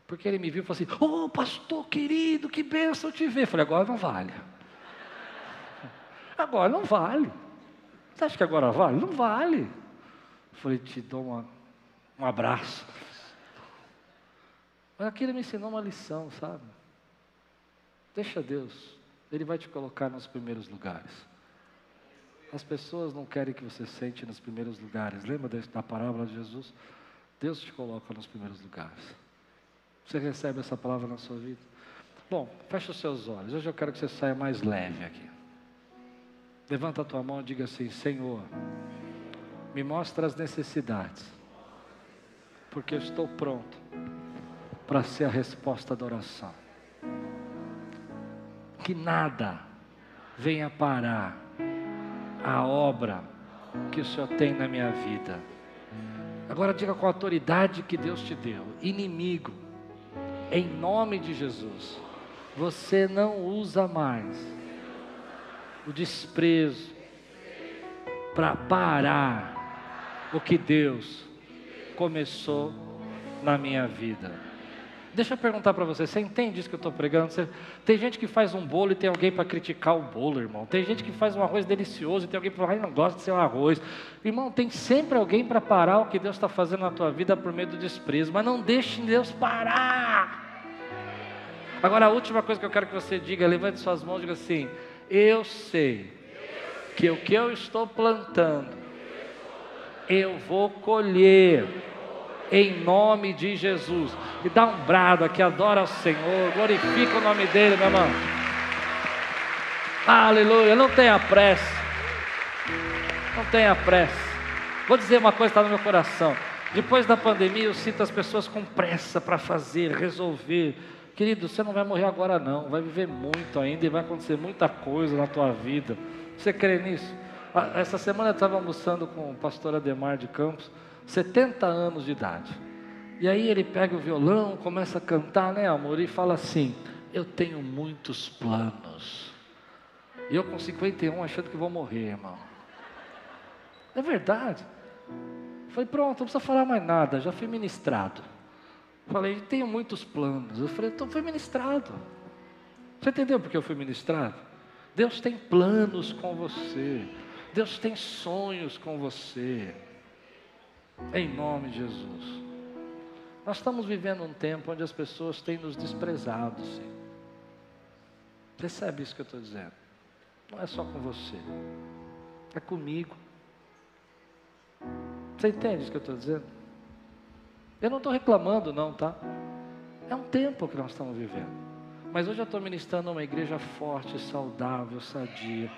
[0.07, 3.43] Porque ele me viu e falou assim: Ô oh, pastor querido, que benção te ver.
[3.43, 4.33] Eu falei: agora não vale.
[6.37, 7.33] Agora não vale.
[8.15, 9.01] Você acha que agora vale?
[9.01, 9.63] Não vale.
[9.63, 11.47] Eu falei: te dou uma,
[12.19, 12.85] um abraço.
[14.99, 16.61] Mas aquilo me ensinou uma lição, sabe?
[18.15, 18.73] Deixa Deus,
[19.33, 21.11] Ele vai te colocar nos primeiros lugares.
[22.53, 25.25] As pessoas não querem que você sente nos primeiros lugares.
[25.25, 26.73] Lembra da parábola de Jesus?
[27.41, 29.17] Deus te coloca nos primeiros lugares.
[30.07, 31.59] Você recebe essa palavra na sua vida?
[32.31, 33.53] Bom, fecha os seus olhos.
[33.53, 35.31] Hoje eu quero que você saia mais leve aqui.
[36.71, 38.41] Levanta a tua mão e diga assim: Senhor,
[39.75, 41.25] me mostra as necessidades,
[42.71, 43.77] porque eu estou pronto
[44.87, 46.64] para ser a resposta da oração
[48.85, 49.59] que nada
[50.37, 51.37] venha parar
[52.45, 53.25] a obra
[53.91, 55.41] que o Senhor tem na minha vida.
[56.51, 59.53] Agora diga com a autoridade que Deus te deu: inimigo,
[60.53, 61.99] em nome de Jesus,
[62.55, 64.37] você não usa mais
[65.87, 66.93] o desprezo
[68.35, 71.25] para parar o que Deus
[71.97, 72.73] começou
[73.43, 74.54] na minha vida.
[75.15, 77.33] Deixa eu perguntar para você, você entende isso que eu estou pregando?
[77.33, 77.49] Você...
[77.85, 80.67] Tem gente que faz um bolo e tem alguém para criticar o bolo, irmão.
[80.67, 83.25] Tem gente que faz um arroz delicioso e tem alguém para falar, não gosta de
[83.25, 83.81] ser um arroz.
[84.25, 87.53] Irmão, tem sempre alguém para parar o que Deus está fazendo na tua vida por
[87.53, 90.43] meio do desprezo, mas não deixe Deus parar.
[91.81, 94.33] Agora, a última coisa que eu quero que você diga, levante suas mãos e diga
[94.33, 94.69] assim:
[95.09, 96.11] Eu sei
[96.97, 98.71] que o que eu estou plantando,
[100.09, 101.94] eu vou colher
[102.51, 104.11] em nome de Jesus.
[104.45, 108.09] E dá um brado aqui, adora ao Senhor, glorifica o nome dele, meu irmão.
[110.07, 111.83] Aleluia, não tenha pressa.
[113.37, 114.35] Não tenha pressa.
[114.87, 116.37] Vou dizer uma coisa que está no meu coração.
[116.75, 120.77] Depois da pandemia, eu sinto as pessoas com pressa para fazer, resolver.
[121.15, 124.69] Querido, você não vai morrer agora não, vai viver muito ainda e vai acontecer muita
[124.69, 125.97] coisa na tua vida.
[126.37, 127.15] Você crê nisso?
[127.55, 130.69] Ah, essa semana eu estava almoçando com o pastor Ademar de Campos,
[131.07, 132.53] 70 anos de idade.
[133.21, 136.01] E aí ele pega o violão, começa a cantar, né, amor?
[136.01, 136.75] E fala assim:
[137.13, 139.33] Eu tenho muitos planos.
[140.31, 142.37] E eu com 51 achando que vou morrer, irmão.
[143.95, 144.65] É verdade.
[145.69, 148.23] Falei, pronto, não precisa falar mais nada, já fui ministrado.
[149.07, 150.59] Falei, tenho muitos planos.
[150.59, 151.93] Eu falei, então fui ministrado.
[153.01, 154.35] Você entendeu porque eu fui ministrado?
[154.95, 157.07] Deus tem planos com você.
[157.53, 159.75] Deus tem sonhos com você.
[161.13, 162.45] Em nome de Jesus.
[163.47, 166.93] Nós estamos vivendo um tempo onde as pessoas têm nos desprezado, sim.
[168.57, 169.73] Percebe isso que eu estou dizendo?
[170.51, 171.37] Não é só com você,
[172.55, 173.15] é comigo.
[175.37, 176.45] Você entende isso que eu estou dizendo?
[177.83, 179.15] Eu não estou reclamando, não, tá?
[180.09, 181.53] É um tempo que nós estamos vivendo.
[182.13, 185.71] Mas hoje eu estou ministrando uma igreja forte, saudável, sadia,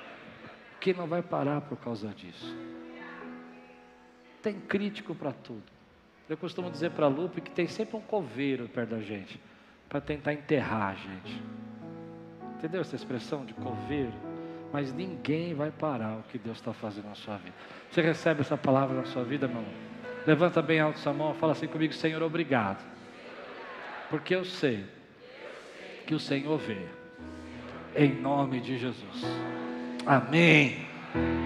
[0.81, 2.55] que não vai parar por causa disso.
[4.47, 5.64] Tem crítico para tudo.
[6.28, 9.40] Eu costumo dizer para a Lupe que tem sempre um coveiro perto da gente,
[9.88, 11.42] para tentar enterrar a gente.
[12.57, 14.12] Entendeu essa expressão de coveiro?
[14.72, 17.57] Mas ninguém vai parar o que Deus está fazendo na sua vida.
[17.90, 19.74] Você recebe essa palavra na sua vida, meu irmão?
[20.24, 22.86] Levanta bem alto sua mão, fala assim comigo, Senhor, obrigado.
[24.09, 24.84] Porque eu sei
[26.07, 26.86] que o Senhor vê.
[27.97, 29.24] Em nome de Jesus.
[30.07, 30.86] Amém.